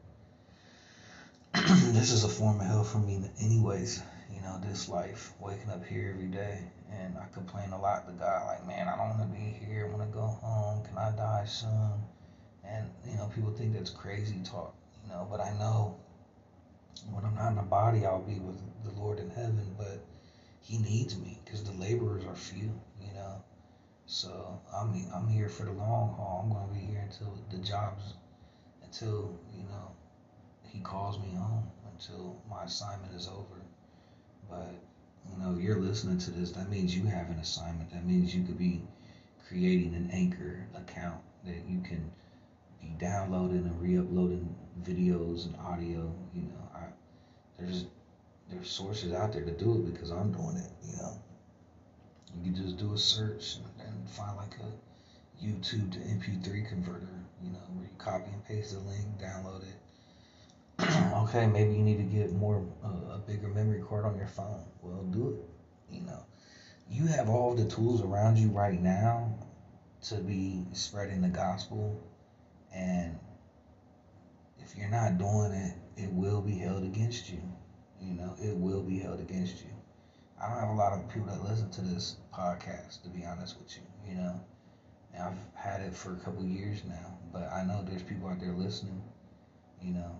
this 1.53 2.11
is 2.11 2.23
a 2.23 2.29
form 2.29 2.59
of 2.59 2.65
hell 2.65 2.83
for 2.83 2.97
me, 2.97 3.29
anyways. 3.39 4.01
Know, 4.43 4.59
this 4.61 4.89
life, 4.89 5.31
waking 5.39 5.69
up 5.69 5.85
here 5.85 6.13
every 6.13 6.27
day, 6.27 6.59
and 6.91 7.17
I 7.17 7.25
complain 7.33 7.71
a 7.71 7.79
lot 7.79 8.05
to 8.07 8.11
God, 8.11 8.45
like, 8.45 8.67
man, 8.67 8.89
I 8.89 8.97
don't 8.97 9.17
want 9.17 9.21
to 9.21 9.39
be 9.39 9.65
here. 9.65 9.85
I 9.87 9.95
want 9.95 10.11
to 10.11 10.13
go 10.13 10.27
home. 10.27 10.83
Can 10.83 10.97
I 10.97 11.11
die 11.11 11.45
soon? 11.45 12.03
And, 12.65 12.89
you 13.09 13.15
know, 13.15 13.31
people 13.33 13.53
think 13.53 13.73
that's 13.73 13.89
crazy 13.89 14.41
talk, 14.43 14.75
you 15.01 15.09
know, 15.09 15.25
but 15.31 15.39
I 15.39 15.53
know 15.57 15.97
when 17.11 17.23
I'm 17.25 17.35
not 17.35 17.49
in 17.49 17.55
the 17.55 17.61
body, 17.63 18.05
I'll 18.05 18.21
be 18.21 18.39
with 18.39 18.59
the 18.83 18.91
Lord 18.99 19.19
in 19.19 19.29
heaven, 19.29 19.75
but 19.77 20.03
He 20.59 20.77
needs 20.77 21.17
me 21.17 21.39
because 21.43 21.63
the 21.63 21.71
laborers 21.73 22.25
are 22.25 22.35
few, 22.35 22.77
you 23.01 23.13
know. 23.13 23.41
So 24.05 24.61
I'm 24.73 24.93
I'm 25.13 25.27
here 25.27 25.49
for 25.49 25.63
the 25.63 25.71
long 25.71 26.13
haul. 26.15 26.41
I'm 26.43 26.53
gonna 26.53 26.73
be 26.73 26.91
here 26.91 27.01
until 27.09 27.33
the 27.49 27.57
job's 27.57 28.13
until 28.83 29.37
you 29.55 29.63
know 29.63 29.91
He 30.67 30.79
calls 30.79 31.17
me 31.17 31.33
home 31.35 31.71
until 31.91 32.41
my 32.49 32.63
assignment 32.65 33.13
is 33.15 33.27
over. 33.27 33.62
But 34.53 34.73
you 35.31 35.43
know, 35.43 35.55
if 35.55 35.63
you're 35.63 35.79
listening 35.79 36.19
to 36.19 36.31
this, 36.31 36.51
that 36.51 36.69
means 36.69 36.95
you 36.95 37.05
have 37.05 37.29
an 37.29 37.39
assignment. 37.39 37.91
That 37.91 38.05
means 38.05 38.35
you 38.35 38.43
could 38.43 38.57
be 38.57 38.81
creating 39.47 39.95
an 39.95 40.09
anchor 40.11 40.67
account 40.75 41.21
that 41.45 41.63
you 41.67 41.81
can 41.81 42.11
be 42.81 42.89
downloading 42.99 43.65
and 43.65 43.81
re-uploading 43.81 44.55
videos 44.83 45.45
and 45.45 45.55
audio. 45.57 46.13
You 46.35 46.43
know, 46.43 46.69
I, 46.75 46.81
there's 47.57 47.85
there's 48.49 48.69
sources 48.69 49.13
out 49.13 49.33
there 49.33 49.43
to 49.43 49.51
do 49.51 49.73
it 49.73 49.93
because 49.93 50.11
I'm 50.11 50.31
doing 50.31 50.57
it. 50.57 50.71
You 50.85 50.97
know, 50.97 51.21
you 52.35 52.51
can 52.51 52.55
just 52.55 52.77
do 52.77 52.93
a 52.93 52.97
search 52.97 53.55
and, 53.55 53.87
and 53.87 54.09
find 54.09 54.35
like 54.37 54.55
a 54.59 55.43
YouTube 55.43 55.91
to 55.93 55.99
MP3 55.99 56.67
converter. 56.67 57.09
You 57.43 57.51
know, 57.51 57.59
where 57.73 57.85
you 57.85 57.97
copy 57.97 58.31
and 58.31 58.45
paste 58.45 58.73
the 58.73 58.79
link, 58.79 59.05
download 59.19 59.63
it. 59.63 59.75
Okay, 61.13 61.47
maybe 61.47 61.73
you 61.73 61.83
need 61.83 61.97
to 61.97 62.03
get 62.03 62.33
more 62.33 62.65
uh, 62.83 63.15
a 63.15 63.17
bigger 63.17 63.47
memory 63.47 63.81
card 63.87 64.05
on 64.05 64.17
your 64.17 64.27
phone. 64.27 64.63
Well, 64.81 65.03
do 65.03 65.29
it. 65.29 65.93
You 65.93 66.01
know, 66.01 66.23
you 66.89 67.05
have 67.07 67.29
all 67.29 67.53
the 67.53 67.65
tools 67.65 68.01
around 68.01 68.37
you 68.37 68.49
right 68.49 68.81
now 68.81 69.33
to 70.03 70.15
be 70.15 70.65
spreading 70.73 71.21
the 71.21 71.29
gospel 71.29 71.99
and 72.73 73.17
if 74.59 74.75
you're 74.75 74.89
not 74.89 75.17
doing 75.17 75.51
it, 75.51 75.75
it 75.97 76.11
will 76.11 76.41
be 76.41 76.57
held 76.57 76.83
against 76.83 77.29
you. 77.29 77.41
You 78.01 78.13
know, 78.13 78.35
it 78.41 78.55
will 78.55 78.81
be 78.81 78.99
held 78.99 79.19
against 79.19 79.61
you. 79.61 79.69
I 80.41 80.49
don't 80.49 80.59
have 80.59 80.69
a 80.69 80.73
lot 80.73 80.93
of 80.93 81.07
people 81.09 81.27
that 81.27 81.43
listen 81.43 81.69
to 81.71 81.81
this 81.81 82.15
podcast, 82.33 83.03
to 83.03 83.09
be 83.09 83.23
honest 83.23 83.57
with 83.59 83.77
you. 83.77 83.83
You 84.09 84.15
know, 84.15 84.41
and 85.13 85.23
I've 85.23 85.37
had 85.53 85.81
it 85.81 85.95
for 85.95 86.13
a 86.13 86.17
couple 86.17 86.43
years 86.43 86.81
now, 86.87 87.17
but 87.31 87.51
I 87.51 87.63
know 87.63 87.83
there's 87.83 88.01
people 88.01 88.29
out 88.29 88.39
there 88.39 88.53
listening. 88.53 89.01
You 89.81 89.93
know, 89.93 90.19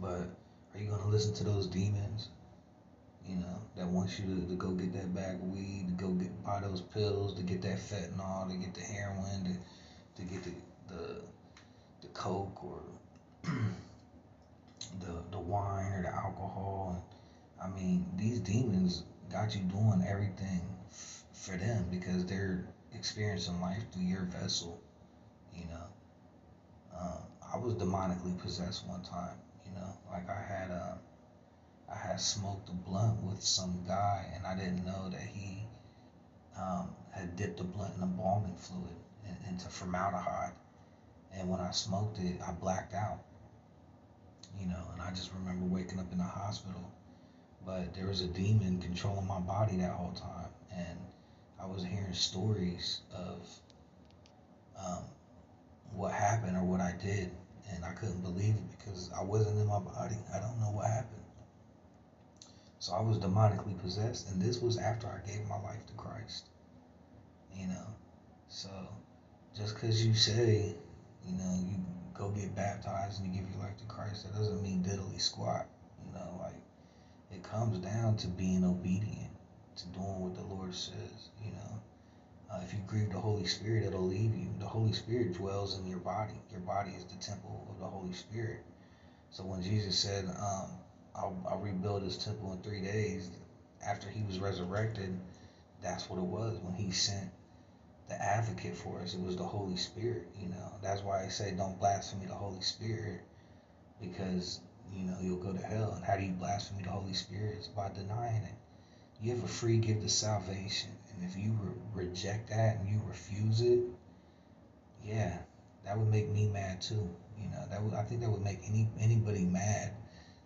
but 0.00 0.28
are 0.74 0.78
you 0.80 0.90
gonna 0.90 1.08
listen 1.08 1.32
to 1.34 1.44
those 1.44 1.66
demons? 1.66 2.28
You 3.26 3.36
know, 3.36 3.62
that 3.76 3.88
wants 3.88 4.18
you 4.18 4.26
to, 4.26 4.46
to 4.48 4.54
go 4.56 4.72
get 4.72 4.92
that 4.94 5.14
bag 5.14 5.38
weed, 5.40 5.86
to 5.88 5.94
go 5.94 6.10
get 6.12 6.42
buy 6.44 6.60
those 6.60 6.80
pills, 6.80 7.34
to 7.34 7.42
get 7.42 7.62
that 7.62 7.78
fentanyl, 7.78 8.48
to 8.50 8.56
get 8.56 8.74
the 8.74 8.80
heroin, 8.82 9.44
to, 9.44 10.22
to 10.22 10.30
get 10.30 10.42
the, 10.42 10.52
the 10.88 11.22
the 12.02 12.08
coke 12.08 12.62
or 12.64 12.82
the 15.00 15.22
the 15.30 15.38
wine 15.38 15.92
or 15.92 16.02
the 16.02 16.14
alcohol. 16.14 17.02
I 17.60 17.66
mean, 17.68 18.04
these 18.16 18.38
demons 18.40 19.02
got 19.30 19.54
you 19.54 19.62
doing 19.62 20.02
everything 20.06 20.62
f- 20.90 21.24
for 21.32 21.56
them 21.56 21.86
because 21.90 22.24
they're 22.26 22.64
experiencing 22.92 23.60
life 23.60 23.82
through 23.92 24.02
your 24.04 24.22
vessel. 24.22 24.78
You 25.54 25.66
know, 25.66 25.86
um, 26.98 27.22
I 27.52 27.56
was 27.56 27.74
demonically 27.74 28.36
possessed 28.38 28.86
one 28.86 29.02
time. 29.02 29.34
You 29.72 29.80
know, 29.80 29.96
like 30.10 30.28
I 30.28 30.40
had 30.40 30.70
uh, 30.70 30.94
I 31.90 31.96
had 31.96 32.20
smoked 32.20 32.68
a 32.68 32.72
blunt 32.72 33.22
with 33.22 33.42
some 33.42 33.84
guy, 33.86 34.26
and 34.34 34.46
I 34.46 34.54
didn't 34.54 34.84
know 34.84 35.08
that 35.10 35.20
he 35.20 35.64
um, 36.58 36.94
had 37.10 37.36
dipped 37.36 37.58
the 37.58 37.64
blunt 37.64 37.96
in 37.96 38.02
embalming 38.02 38.56
fluid 38.56 38.96
into 39.48 39.68
formaldehyde 39.68 40.52
and 41.34 41.48
when 41.48 41.60
I 41.60 41.70
smoked 41.70 42.18
it, 42.18 42.40
I 42.46 42.52
blacked 42.52 42.94
out. 42.94 43.18
You 44.58 44.66
know, 44.66 44.82
and 44.92 45.02
I 45.02 45.10
just 45.10 45.32
remember 45.32 45.64
waking 45.64 45.98
up 45.98 46.12
in 46.12 46.18
the 46.18 46.24
hospital. 46.24 46.90
But 47.64 47.94
there 47.94 48.06
was 48.06 48.20
a 48.20 48.26
demon 48.26 48.80
controlling 48.80 49.26
my 49.26 49.40
body 49.40 49.76
that 49.76 49.92
whole 49.92 50.12
time. 50.12 50.50
And 50.70 50.98
I 51.60 51.66
was 51.66 51.84
hearing 51.84 52.12
stories 52.12 53.00
of 53.14 53.48
um, 54.78 55.04
what 55.92 56.12
happened 56.12 56.56
or 56.56 56.64
what 56.64 56.80
I 56.80 56.92
did. 57.02 57.30
And 57.70 57.84
I 57.84 57.92
couldn't 57.92 58.22
believe 58.22 58.54
it 58.54 58.78
because 58.78 59.10
I 59.16 59.22
wasn't 59.22 59.58
in 59.58 59.66
my 59.66 59.78
body. 59.78 60.16
I 60.34 60.38
don't 60.40 60.60
know 60.60 60.70
what 60.70 60.86
happened. 60.86 61.22
So 62.78 62.94
I 62.94 63.00
was 63.00 63.18
demonically 63.18 63.80
possessed. 63.80 64.28
And 64.28 64.42
this 64.42 64.60
was 64.60 64.78
after 64.78 65.06
I 65.06 65.26
gave 65.26 65.46
my 65.48 65.60
life 65.60 65.86
to 65.86 65.92
Christ. 65.94 66.48
You 67.54 67.68
know, 67.68 67.86
so 68.48 68.70
just 69.56 69.74
because 69.74 70.04
you 70.04 70.14
say 70.14 70.74
you 71.26 71.36
know, 71.36 71.54
you 71.68 71.76
go 72.14 72.28
get 72.30 72.54
baptized 72.54 73.22
and 73.22 73.32
you 73.32 73.40
give 73.40 73.50
your 73.50 73.60
life 73.60 73.76
to 73.78 73.84
Christ, 73.84 74.24
that 74.24 74.34
doesn't 74.34 74.62
mean 74.62 74.82
diddly 74.82 75.20
squat. 75.20 75.66
You 76.04 76.12
know, 76.12 76.40
like 76.40 76.60
it 77.30 77.42
comes 77.42 77.78
down 77.78 78.16
to 78.18 78.26
being 78.28 78.64
obedient, 78.64 79.30
to 79.76 79.86
doing 79.88 80.20
what 80.20 80.34
the 80.34 80.42
Lord 80.42 80.74
says. 80.74 81.30
You 81.44 81.52
know, 81.52 81.80
uh, 82.52 82.60
if 82.62 82.74
you 82.74 82.80
grieve 82.86 83.10
the 83.10 83.18
Holy 83.18 83.46
Spirit, 83.46 83.84
it'll 83.84 84.06
leave 84.06 84.36
you. 84.36 84.48
The 84.58 84.66
Holy 84.66 84.92
Spirit 84.92 85.34
dwells 85.34 85.78
in 85.78 85.86
your 85.86 85.98
body. 85.98 86.34
Your 86.50 86.60
body 86.60 86.90
is 86.90 87.04
the 87.04 87.16
temple 87.16 87.66
of 87.70 87.78
the 87.78 87.86
Holy 87.86 88.12
Spirit. 88.12 88.60
So 89.30 89.44
when 89.44 89.62
Jesus 89.62 89.96
said, 89.96 90.26
um, 90.38 90.68
I'll, 91.14 91.36
I'll 91.48 91.58
rebuild 91.58 92.02
his 92.02 92.18
temple 92.18 92.52
in 92.52 92.60
three 92.60 92.82
days, 92.82 93.30
after 93.84 94.08
he 94.08 94.22
was 94.22 94.38
resurrected, 94.38 95.18
that's 95.82 96.10
what 96.10 96.18
it 96.18 96.24
was 96.24 96.58
when 96.58 96.74
he 96.74 96.90
sent 96.90 97.30
the 98.08 98.22
advocate 98.22 98.76
for 98.76 99.00
us. 99.00 99.14
It 99.14 99.20
was 99.22 99.36
the 99.36 99.44
Holy 99.44 99.76
Spirit, 99.76 100.28
you 100.38 100.48
know. 100.48 100.72
That's 100.82 101.02
why 101.02 101.24
I 101.24 101.28
say 101.28 101.52
don't 101.52 101.78
blaspheme 101.80 102.28
the 102.28 102.34
Holy 102.34 102.60
Spirit 102.60 103.20
because, 104.00 104.60
you 104.92 105.04
know, 105.04 105.16
you'll 105.22 105.42
go 105.42 105.52
to 105.52 105.66
hell. 105.66 105.92
And 105.96 106.04
how 106.04 106.16
do 106.16 106.22
you 106.22 106.32
blaspheme 106.32 106.82
the 106.82 106.90
Holy 106.90 107.14
Spirit? 107.14 107.54
It's 107.58 107.68
by 107.68 107.88
denying 107.94 108.42
it. 108.42 108.54
You 109.22 109.34
have 109.34 109.44
a 109.44 109.48
free 109.48 109.78
gift 109.78 110.02
of 110.04 110.10
salvation. 110.10 110.90
And 111.14 111.24
if 111.24 111.36
you 111.36 111.52
re- 111.52 112.06
reject 112.06 112.50
that 112.50 112.80
and 112.80 112.88
you 112.88 113.00
refuse 113.06 113.60
it, 113.60 113.80
yeah, 115.04 115.38
that 115.84 115.96
would 115.96 116.10
make 116.10 116.28
me 116.28 116.48
mad 116.48 116.80
too. 116.80 117.08
You 117.40 117.48
know, 117.50 117.64
that 117.70 117.82
would 117.82 117.94
I 117.94 118.02
think 118.02 118.20
that 118.20 118.30
would 118.30 118.44
make 118.44 118.60
any 118.68 118.88
anybody 118.98 119.44
mad. 119.44 119.92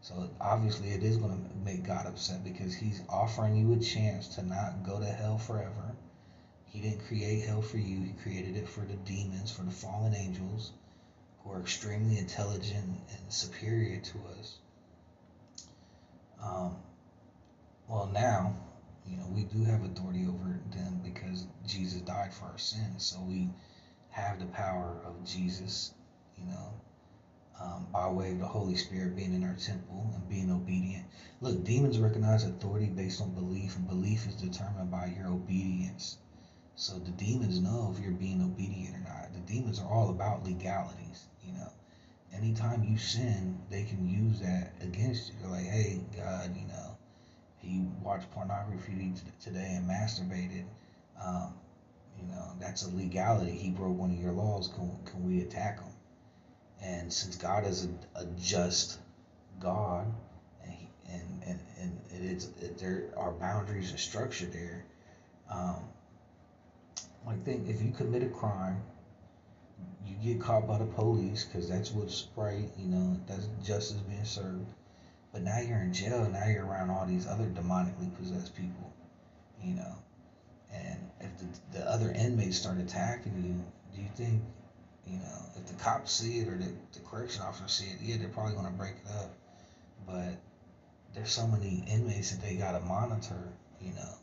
So 0.03 0.31
obviously 0.41 0.91
it 0.91 1.03
is 1.03 1.17
going 1.17 1.33
to 1.33 1.57
make 1.65 1.83
God 1.83 2.07
upset 2.07 2.45
because 2.45 2.75
he's 2.75 3.03
offering 3.09 3.57
you 3.57 3.73
a 3.73 3.79
chance 3.79 4.29
to 4.37 4.43
not 4.43 4.85
go 4.85 5.01
to 5.01 5.07
hell 5.07 5.39
forever 5.39 5.97
he 6.77 6.83
didn't 6.83 7.07
create 7.07 7.47
hell 7.47 7.63
for 7.63 7.79
you, 7.79 8.03
He 8.03 8.13
created 8.13 8.55
it 8.55 8.69
for 8.69 8.81
the 8.81 8.97
demons, 8.97 9.51
for 9.51 9.63
the 9.63 9.71
fallen 9.71 10.15
angels 10.15 10.73
who 11.43 11.53
are 11.53 11.61
extremely 11.61 12.19
intelligent 12.19 13.01
and 13.11 13.33
superior 13.33 13.99
to 13.99 14.19
us. 14.39 14.59
Um, 16.39 16.77
well, 17.89 18.11
now, 18.13 18.55
you 19.07 19.17
know, 19.17 19.27
we 19.33 19.45
do 19.45 19.65
have 19.65 19.85
authority 19.85 20.27
over 20.27 20.59
them 20.75 21.01
because 21.05 21.47
Jesus 21.67 22.01
died 22.01 22.35
for 22.35 22.47
our 22.47 22.59
sins. 22.59 23.05
So 23.05 23.21
we 23.21 23.49
have 24.11 24.39
the 24.41 24.47
power 24.47 24.97
of 25.05 25.25
Jesus, 25.25 25.93
you 26.37 26.47
know, 26.47 26.73
um, 27.61 27.87
by 27.93 28.09
way 28.09 28.33
of 28.33 28.41
the 28.41 28.47
Holy 28.47 28.77
Spirit 28.77 29.17
being 29.17 29.35
in 29.35 29.45
our 29.45 29.55
temple 29.55 30.11
and 30.15 30.29
being 30.29 30.51
obedient. 30.51 31.05
Look, 31.41 31.65
demons 31.65 31.99
recognize 31.99 32.45
authority 32.45 32.87
based 32.87 33.21
on 33.21 33.31
belief, 33.35 33.77
and 33.77 33.89
belief 33.89 34.27
is 34.27 34.35
determined 34.35 34.91
by 34.91 35.15
your 35.17 35.29
obedience. 35.29 36.19
So 36.75 36.99
the 36.99 37.13
demons 37.13 37.61
know 37.61 37.95
if 37.95 38.03
you're 38.03 38.13
being 38.13 38.43
obedient 38.43 38.97
or 38.97 39.01
not. 39.01 39.33
The 39.33 39.41
demons 39.53 39.81
are 39.81 39.89
all 39.89 40.11
about 40.11 40.45
legalities, 40.45 41.27
you 41.47 41.53
know. 41.53 41.71
Anytime 42.35 42.85
you 42.85 42.99
sin, 42.99 43.59
they 43.71 43.85
can 43.85 44.07
use 44.07 44.41
that 44.41 44.73
against 44.83 45.29
you. 45.29 45.35
They're 45.41 45.51
like, 45.51 45.65
hey, 45.65 46.01
God, 46.15 46.55
you 46.55 46.67
know, 46.67 46.86
he 47.67 47.85
watched 48.03 48.31
pornography 48.31 49.13
today 49.43 49.75
and 49.77 49.89
masturbated. 49.89 50.65
Um, 51.23 51.55
you 52.19 52.27
know, 52.29 52.53
that's 52.61 52.85
a 52.85 52.91
legality. 52.91 53.53
He 53.53 53.71
broke 53.71 53.99
one 53.99 54.11
of 54.11 54.19
your 54.19 54.33
laws. 54.33 54.69
Can, 54.69 54.97
can 55.05 55.27
we 55.27 55.43
attack 55.43 55.81
him? 55.81 55.93
And 56.83 57.13
since 57.13 57.37
God 57.37 57.67
is 57.67 57.87
a, 57.87 58.21
a 58.21 58.27
just 58.39 58.99
God, 59.61 60.07
and, 60.63 60.73
he, 60.73 60.89
and, 61.11 61.43
and, 61.47 61.61
and 61.79 62.01
it's, 62.11 62.47
it, 62.61 62.79
there 62.79 63.11
are 63.17 63.33
boundaries 63.33 63.91
and 63.91 63.99
structure 63.99 64.47
there, 64.47 64.85
um, 65.51 65.85
like 67.27 67.45
think 67.45 67.69
if 67.69 67.83
you 67.83 67.91
commit 67.91 68.23
a 68.23 68.29
crime, 68.29 68.81
you 70.07 70.15
get 70.23 70.41
caught 70.41 70.67
by 70.67 70.79
the 70.79 70.85
police 70.85 71.45
because 71.45 71.69
that's 71.69 71.91
what's 71.91 72.29
right. 72.37 72.71
You 72.79 72.87
know 72.87 73.21
that's 73.27 73.49
justice 73.65 74.01
being 74.09 74.25
served. 74.25 74.67
But 75.37 75.45
now 75.45 75.59
you're 75.59 75.81
in 75.81 75.93
jail. 75.93 76.27
Now 76.33 76.47
you're 76.47 76.65
around 76.65 76.89
all 76.89 77.05
these 77.05 77.27
other 77.27 77.45
demonically 77.45 78.09
possessed 78.17 78.57
people. 78.57 78.91
You 79.63 79.75
know, 79.75 79.95
and 80.73 80.99
if 81.21 81.29
the, 81.37 81.79
the 81.79 81.87
other 81.87 82.11
inmates 82.11 82.57
start 82.57 82.79
attacking 82.79 83.45
you, 83.45 83.63
do 83.95 84.01
you 84.01 84.09
think, 84.15 84.43
you 85.07 85.19
know, 85.19 85.39
if 85.55 85.67
the 85.67 85.75
cops 85.75 86.11
see 86.11 86.39
it 86.39 86.49
or 86.49 86.57
the, 86.57 86.73
the 86.95 87.01
correction 87.01 87.43
officer 87.43 87.69
see 87.69 87.85
it, 87.85 87.99
yeah, 88.01 88.17
they're 88.17 88.31
probably 88.31 88.55
gonna 88.55 88.71
break 88.71 88.95
it 89.05 89.11
up. 89.11 89.31
But 90.07 90.41
there's 91.13 91.33
so 91.33 91.47
many 91.47 91.85
inmates 91.87 92.31
that 92.31 92.41
they 92.41 92.55
gotta 92.55 92.81
monitor. 92.81 93.53
You 93.79 93.93
know, 93.93 94.15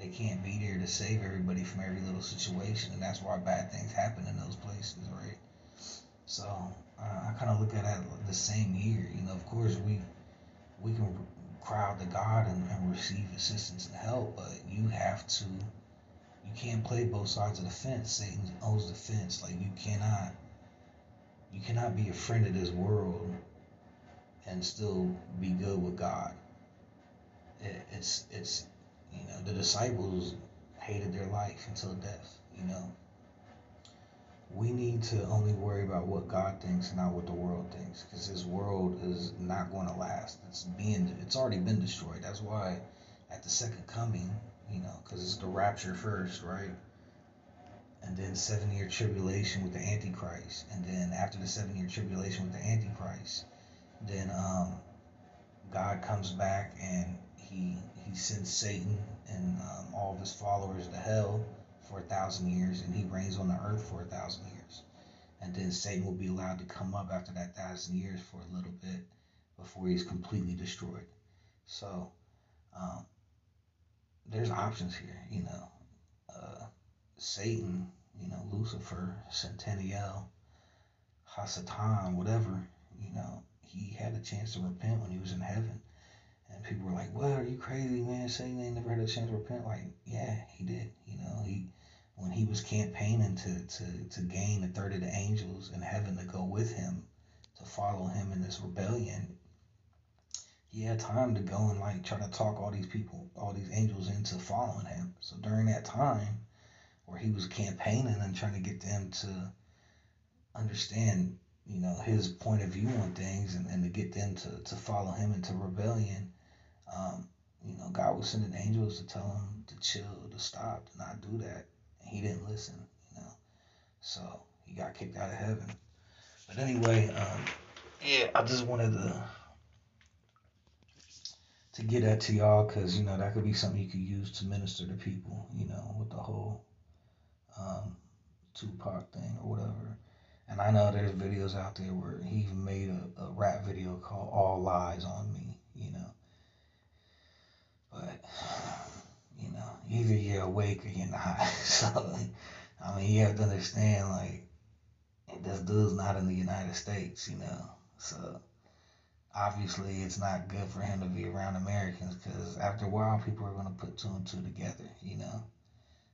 they 0.00 0.08
can't 0.08 0.42
be 0.42 0.58
there 0.58 0.76
to 0.80 0.88
save 0.88 1.22
everybody 1.22 1.62
from 1.62 1.82
every 1.82 2.00
little 2.00 2.20
situation, 2.20 2.92
and 2.94 3.00
that's 3.00 3.22
why 3.22 3.36
bad 3.38 3.70
things 3.70 3.92
happen 3.92 4.26
in 4.26 4.36
those 4.40 4.56
places, 4.56 4.98
right? 5.22 5.38
So 6.26 6.48
uh, 6.98 7.28
I 7.28 7.32
kind 7.38 7.48
of 7.48 7.60
look 7.60 7.76
at 7.76 7.84
it 7.84 8.26
the 8.26 8.34
same 8.34 8.74
year. 8.74 9.08
You 9.14 9.22
know, 9.22 9.34
of 9.34 9.46
course 9.46 9.76
we 9.86 10.00
we 10.82 10.92
can 10.94 11.26
cry 11.62 11.90
out 11.90 12.00
to 12.00 12.06
God 12.06 12.46
and, 12.46 12.70
and 12.70 12.90
receive 12.90 13.26
assistance 13.36 13.86
and 13.86 13.96
help, 13.96 14.36
but 14.36 14.50
you 14.68 14.88
have 14.88 15.26
to. 15.26 15.44
You 15.44 16.52
can't 16.56 16.82
play 16.84 17.04
both 17.04 17.28
sides 17.28 17.58
of 17.58 17.66
the 17.66 17.70
fence. 17.70 18.10
Satan 18.12 18.50
owns 18.62 18.88
the 18.88 18.94
fence. 18.94 19.42
Like 19.42 19.60
you 19.60 19.70
cannot. 19.76 20.32
You 21.52 21.60
cannot 21.60 21.96
be 21.96 22.08
a 22.08 22.12
friend 22.12 22.46
of 22.46 22.54
this 22.54 22.70
world 22.70 23.34
and 24.46 24.64
still 24.64 25.14
be 25.40 25.50
good 25.50 25.82
with 25.82 25.96
God. 25.96 26.32
It, 27.60 27.82
it's 27.92 28.24
it's 28.30 28.66
you 29.12 29.26
know 29.28 29.40
the 29.44 29.52
disciples 29.52 30.34
hated 30.80 31.12
their 31.12 31.26
life 31.26 31.66
until 31.68 31.94
death. 31.94 32.38
You 32.56 32.64
know 32.64 32.90
we 34.58 34.72
need 34.72 35.04
to 35.04 35.24
only 35.26 35.52
worry 35.52 35.84
about 35.84 36.08
what 36.08 36.26
God 36.26 36.60
thinks, 36.60 36.92
not 36.92 37.12
what 37.12 37.26
the 37.26 37.32
world 37.32 37.70
thinks, 37.70 38.02
because 38.02 38.28
this 38.28 38.44
world 38.44 38.98
is 39.04 39.30
not 39.38 39.70
going 39.70 39.86
to 39.86 39.94
last. 39.94 40.40
It's 40.48 40.64
being, 40.64 41.16
it's 41.22 41.36
already 41.36 41.58
been 41.58 41.78
destroyed. 41.78 42.22
That's 42.22 42.42
why, 42.42 42.80
at 43.30 43.44
the 43.44 43.48
second 43.48 43.86
coming, 43.86 44.28
you 44.68 44.80
know, 44.80 45.00
because 45.04 45.22
it's 45.22 45.36
the 45.36 45.46
rapture 45.46 45.94
first, 45.94 46.42
right? 46.42 46.72
And 48.02 48.16
then 48.16 48.34
seven 48.34 48.72
year 48.72 48.88
tribulation 48.88 49.62
with 49.62 49.74
the 49.74 49.78
Antichrist, 49.78 50.64
and 50.72 50.84
then 50.84 51.12
after 51.12 51.38
the 51.38 51.46
seven 51.46 51.76
year 51.76 51.86
tribulation 51.86 52.42
with 52.42 52.52
the 52.52 52.66
Antichrist, 52.66 53.44
then 54.08 54.28
um, 54.30 54.74
God 55.70 56.02
comes 56.02 56.32
back 56.32 56.74
and 56.82 57.16
he 57.36 57.76
he 57.94 58.16
sends 58.16 58.50
Satan 58.50 58.98
and 59.28 59.60
um, 59.60 59.94
all 59.94 60.14
of 60.14 60.18
his 60.18 60.32
followers 60.32 60.88
to 60.88 60.96
hell 60.96 61.44
for 61.88 62.00
a 62.00 62.02
thousand 62.02 62.48
years, 62.48 62.82
and 62.82 62.94
he 62.94 63.04
reigns 63.04 63.38
on 63.38 63.48
the 63.48 63.54
earth 63.54 63.88
for 63.88 64.02
a 64.02 64.06
thousand 64.06 64.46
years. 64.48 64.82
And 65.40 65.54
then 65.54 65.70
Satan 65.70 66.04
will 66.04 66.12
be 66.12 66.26
allowed 66.26 66.58
to 66.58 66.64
come 66.64 66.94
up 66.94 67.10
after 67.12 67.32
that 67.32 67.56
thousand 67.56 67.96
years 67.96 68.20
for 68.20 68.40
a 68.40 68.54
little 68.54 68.72
bit 68.72 69.06
before 69.56 69.88
he's 69.88 70.02
completely 70.02 70.54
destroyed. 70.54 71.06
So 71.66 72.10
um, 72.76 73.04
there's 74.26 74.50
options 74.50 74.96
here, 74.96 75.24
you 75.30 75.42
know. 75.42 75.68
Uh, 76.34 76.64
Satan, 77.16 77.86
you 78.20 78.28
know, 78.28 78.44
Lucifer, 78.50 79.16
Centennial, 79.30 80.28
Hasatan, 81.28 82.14
whatever, 82.14 82.68
you 82.98 83.12
know, 83.14 83.42
he 83.62 83.94
had 83.94 84.14
a 84.14 84.18
chance 84.20 84.52
to 84.52 84.60
repent 84.60 85.00
when 85.00 85.10
he 85.10 85.18
was 85.18 85.32
in 85.32 85.40
heaven. 85.40 85.80
And 86.50 86.64
people 86.64 86.86
were 86.86 86.92
like, 86.92 87.12
"What? 87.12 87.32
Are 87.32 87.44
you 87.44 87.58
crazy, 87.58 88.00
man? 88.00 88.28
Satan 88.28 88.60
ain't 88.60 88.74
never 88.74 88.90
had 88.90 89.00
a 89.00 89.06
chance 89.06 89.28
to 89.28 89.36
repent." 89.36 89.66
Like, 89.66 89.82
yeah, 90.04 90.34
he 90.48 90.64
did. 90.64 90.90
You 91.06 91.18
know, 91.18 91.42
he 91.44 91.68
when 92.18 92.30
he 92.32 92.44
was 92.44 92.60
campaigning 92.60 93.36
to, 93.36 93.64
to, 93.66 94.04
to 94.10 94.20
gain 94.22 94.64
a 94.64 94.66
third 94.66 94.92
of 94.92 95.00
the 95.00 95.08
angels 95.08 95.70
in 95.72 95.80
heaven 95.80 96.16
to 96.16 96.24
go 96.24 96.42
with 96.42 96.74
him, 96.74 97.06
to 97.56 97.64
follow 97.64 98.06
him 98.06 98.32
in 98.32 98.42
this 98.42 98.60
rebellion, 98.60 99.36
he 100.66 100.82
had 100.82 100.98
time 100.98 101.34
to 101.34 101.40
go 101.40 101.68
and 101.68 101.80
like 101.80 102.02
try 102.02 102.18
to 102.18 102.28
talk 102.28 102.60
all 102.60 102.70
these 102.70 102.86
people, 102.86 103.28
all 103.36 103.52
these 103.52 103.70
angels 103.72 104.08
into 104.08 104.34
following 104.34 104.86
him. 104.86 105.14
So 105.20 105.36
during 105.36 105.66
that 105.66 105.84
time 105.84 106.40
where 107.06 107.18
he 107.18 107.30
was 107.30 107.46
campaigning 107.46 108.20
and 108.20 108.34
trying 108.34 108.52
to 108.54 108.58
get 108.58 108.80
them 108.80 109.10
to 109.10 109.50
understand, 110.54 111.36
you 111.66 111.80
know, 111.80 111.94
his 112.00 112.28
point 112.28 112.62
of 112.62 112.68
view 112.70 112.88
on 112.88 113.12
things 113.12 113.54
and, 113.54 113.66
and 113.68 113.82
to 113.84 113.88
get 113.88 114.12
them 114.12 114.34
to, 114.34 114.60
to 114.60 114.74
follow 114.74 115.12
him 115.12 115.32
into 115.32 115.54
rebellion, 115.54 116.32
um, 116.92 117.28
you 117.62 117.76
know, 117.76 117.88
God 117.90 118.16
was 118.16 118.28
sending 118.28 118.54
angels 118.54 118.98
to 118.98 119.06
tell 119.06 119.28
him 119.28 119.62
to 119.68 119.76
chill, 119.76 120.28
to 120.30 120.38
stop, 120.38 120.90
to 120.90 120.98
not 120.98 121.20
do 121.20 121.38
that 121.38 121.66
he 122.08 122.20
didn't 122.20 122.48
listen, 122.48 122.74
you 123.14 123.22
know. 123.22 123.32
So 124.00 124.20
he 124.64 124.74
got 124.74 124.94
kicked 124.94 125.16
out 125.16 125.30
of 125.30 125.36
heaven. 125.36 125.66
But 126.48 126.58
anyway, 126.58 127.08
um, 127.14 127.44
yeah, 128.04 128.28
I 128.34 128.42
just 128.42 128.66
wanted 128.66 128.92
to 128.92 129.24
to 131.74 131.82
get 131.84 132.02
that 132.02 132.20
to 132.20 132.32
y'all 132.32 132.64
because 132.64 132.98
you 132.98 133.04
know 133.04 133.16
that 133.16 133.34
could 133.34 133.44
be 133.44 133.52
something 133.52 133.80
you 133.80 133.88
could 133.88 134.00
use 134.00 134.32
to 134.38 134.46
minister 134.46 134.86
to 134.86 134.94
people, 134.94 135.46
you 135.54 135.66
know, 135.66 135.94
with 135.98 136.10
the 136.10 136.16
whole 136.16 136.64
um, 137.58 137.96
Tupac 138.54 139.12
thing 139.12 139.38
or 139.42 139.50
whatever. 139.50 139.96
And 140.48 140.60
I 140.60 140.70
know 140.70 140.90
there's 140.90 141.12
videos 141.12 141.54
out 141.54 141.74
there 141.74 141.92
where 141.92 142.18
he 142.24 142.38
even 142.40 142.64
made 142.64 142.88
a, 142.88 143.22
a 143.22 143.28
rap 143.28 143.64
video 143.64 143.96
called 143.96 144.30
"All 144.32 144.60
Lies 144.60 145.04
on 145.04 145.32
Me," 145.32 145.58
you 145.74 145.92
know. 145.92 146.10
But 147.92 148.24
you 149.38 149.50
know, 149.52 149.70
either 149.88 150.14
you're 150.14 150.42
awake 150.42 150.84
or 150.84 150.88
you're 150.88 151.06
not. 151.06 151.40
so, 151.62 152.16
I 152.84 152.96
mean, 152.96 153.10
you 153.10 153.24
have 153.24 153.36
to 153.36 153.44
understand, 153.44 154.10
like, 154.10 154.44
this 155.42 155.60
dude's 155.60 155.94
not 155.94 156.16
in 156.16 156.26
the 156.26 156.34
United 156.34 156.74
States, 156.74 157.28
you 157.28 157.36
know. 157.36 157.70
So, 157.98 158.40
obviously, 159.34 160.02
it's 160.02 160.18
not 160.18 160.48
good 160.48 160.66
for 160.68 160.80
him 160.80 161.00
to 161.00 161.06
be 161.06 161.26
around 161.26 161.56
Americans 161.56 162.14
because 162.14 162.56
after 162.56 162.86
a 162.86 162.88
while, 162.88 163.20
people 163.24 163.46
are 163.46 163.52
going 163.52 163.66
to 163.66 163.70
put 163.70 163.98
two 163.98 164.08
and 164.08 164.26
two 164.26 164.42
together, 164.42 164.88
you 165.02 165.16
know. 165.16 165.42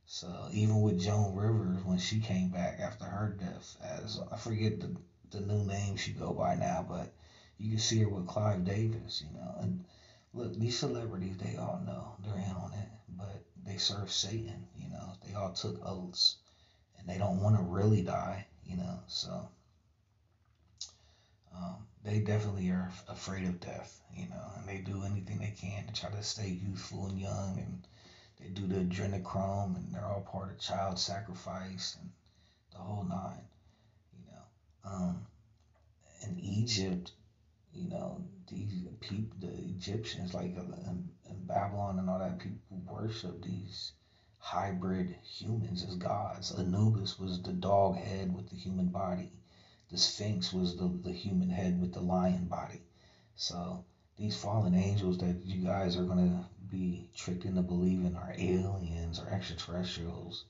So, 0.07 0.49
even 0.53 0.83
with 0.83 1.01
Joan 1.01 1.35
Rivers, 1.35 1.83
when 1.85 1.99
she 1.99 2.21
came 2.21 2.51
back 2.51 2.79
after 2.81 3.07
her 3.07 3.29
death, 3.41 3.77
as 3.83 4.21
I 4.31 4.37
forget 4.37 4.81
the, 4.81 4.95
the 5.31 5.41
new 5.41 5.65
name 5.65 5.97
she 5.97 6.13
go 6.13 6.33
by 6.33 6.57
now, 6.57 6.85
but 6.87 7.15
you 7.57 7.71
can 7.71 7.79
see 7.79 8.01
her 8.01 8.09
with 8.09 8.27
Clive 8.27 8.65
Davis, 8.65 9.23
you 9.25 9.39
know, 9.39 9.55
and 9.61 9.85
look, 10.35 10.55
these 10.59 10.79
celebrities, 10.79 11.37
they 11.39 11.57
all 11.57 11.81
know 11.87 12.17
they're 12.25 12.35
in 12.35 12.57
on 12.57 12.73
it, 12.75 12.89
but 13.17 13.43
they 13.65 13.77
serve 13.77 14.11
Satan, 14.11 14.67
you 14.77 14.91
know. 14.91 15.13
They 15.27 15.35
all 15.35 15.53
took 15.53 15.81
oaths 15.87 16.37
and 16.99 17.09
they 17.09 17.19
don't 17.19 17.43
want 17.43 17.57
to 17.57 17.63
really 17.63 18.03
die, 18.03 18.47
you 18.65 18.77
know. 18.77 18.99
So 19.07 19.49
um, 21.57 21.87
they 22.05 22.19
definitely 22.19 22.69
are 22.71 22.91
afraid 23.09 23.45
of 23.45 23.61
death, 23.61 24.01
you 24.15 24.29
know, 24.29 24.53
and 24.57 24.69
they 24.69 24.79
do 24.79 25.05
anything 25.05 25.39
they 25.39 25.55
can 25.57 25.87
to 25.87 25.93
try 25.93 26.11
to 26.11 26.23
stay 26.23 26.49
youthful 26.49 27.07
and 27.07 27.19
young. 27.19 27.59
And 27.59 27.87
they 28.41 28.49
do 28.49 28.67
the 28.67 28.81
adrenochrome 28.81 29.77
and 29.77 29.95
they're 29.95 30.05
all 30.05 30.21
part 30.21 30.51
of 30.51 30.59
child 30.59 30.99
sacrifice 30.99 31.97
and 32.01 32.11
the 32.73 32.79
whole 32.79 33.05
nine, 33.05 33.45
you 34.13 34.25
know. 34.33 34.91
Um, 34.91 35.27
in 36.27 36.39
Egypt, 36.41 37.13
you 37.75 37.89
know, 37.89 38.21
these 38.49 38.87
people, 39.01 39.37
the 39.41 39.53
Egyptians, 39.53 40.35
like 40.35 40.57
uh, 40.57 40.91
in, 40.91 41.09
in 41.29 41.47
Babylon 41.47 41.99
and 41.99 42.09
all 42.09 42.19
that, 42.19 42.39
people 42.39 42.81
worship 42.87 43.43
these 43.43 43.93
hybrid 44.39 45.17
humans 45.23 45.85
as 45.85 45.97
gods. 45.97 46.53
Anubis 46.59 47.19
was 47.19 47.43
the 47.43 47.53
dog 47.53 47.97
head 47.97 48.35
with 48.35 48.49
the 48.51 48.57
human 48.57 48.89
body. 48.89 49.33
The 49.91 49.99
Sphinx 49.99 50.53
was 50.53 50.77
the, 50.77 50.89
the 51.03 51.13
human 51.13 51.49
head 51.49 51.81
with 51.81 51.93
the 51.93 52.01
lion 52.01 52.47
body. 52.47 52.83
So 53.37 53.85
these 54.17 54.37
fallen 54.37 54.75
angels 54.75 55.19
that 55.19 55.45
you 55.45 55.65
guys 55.65 55.97
are 55.97 56.05
going 56.05 56.31
to 56.31 56.45
be 56.71 57.09
tricked 57.15 57.45
into 57.45 57.63
believing 57.63 58.17
are 58.17 58.35
aliens 58.37 59.19
or 59.19 59.29
extraterrestrials. 59.29 60.45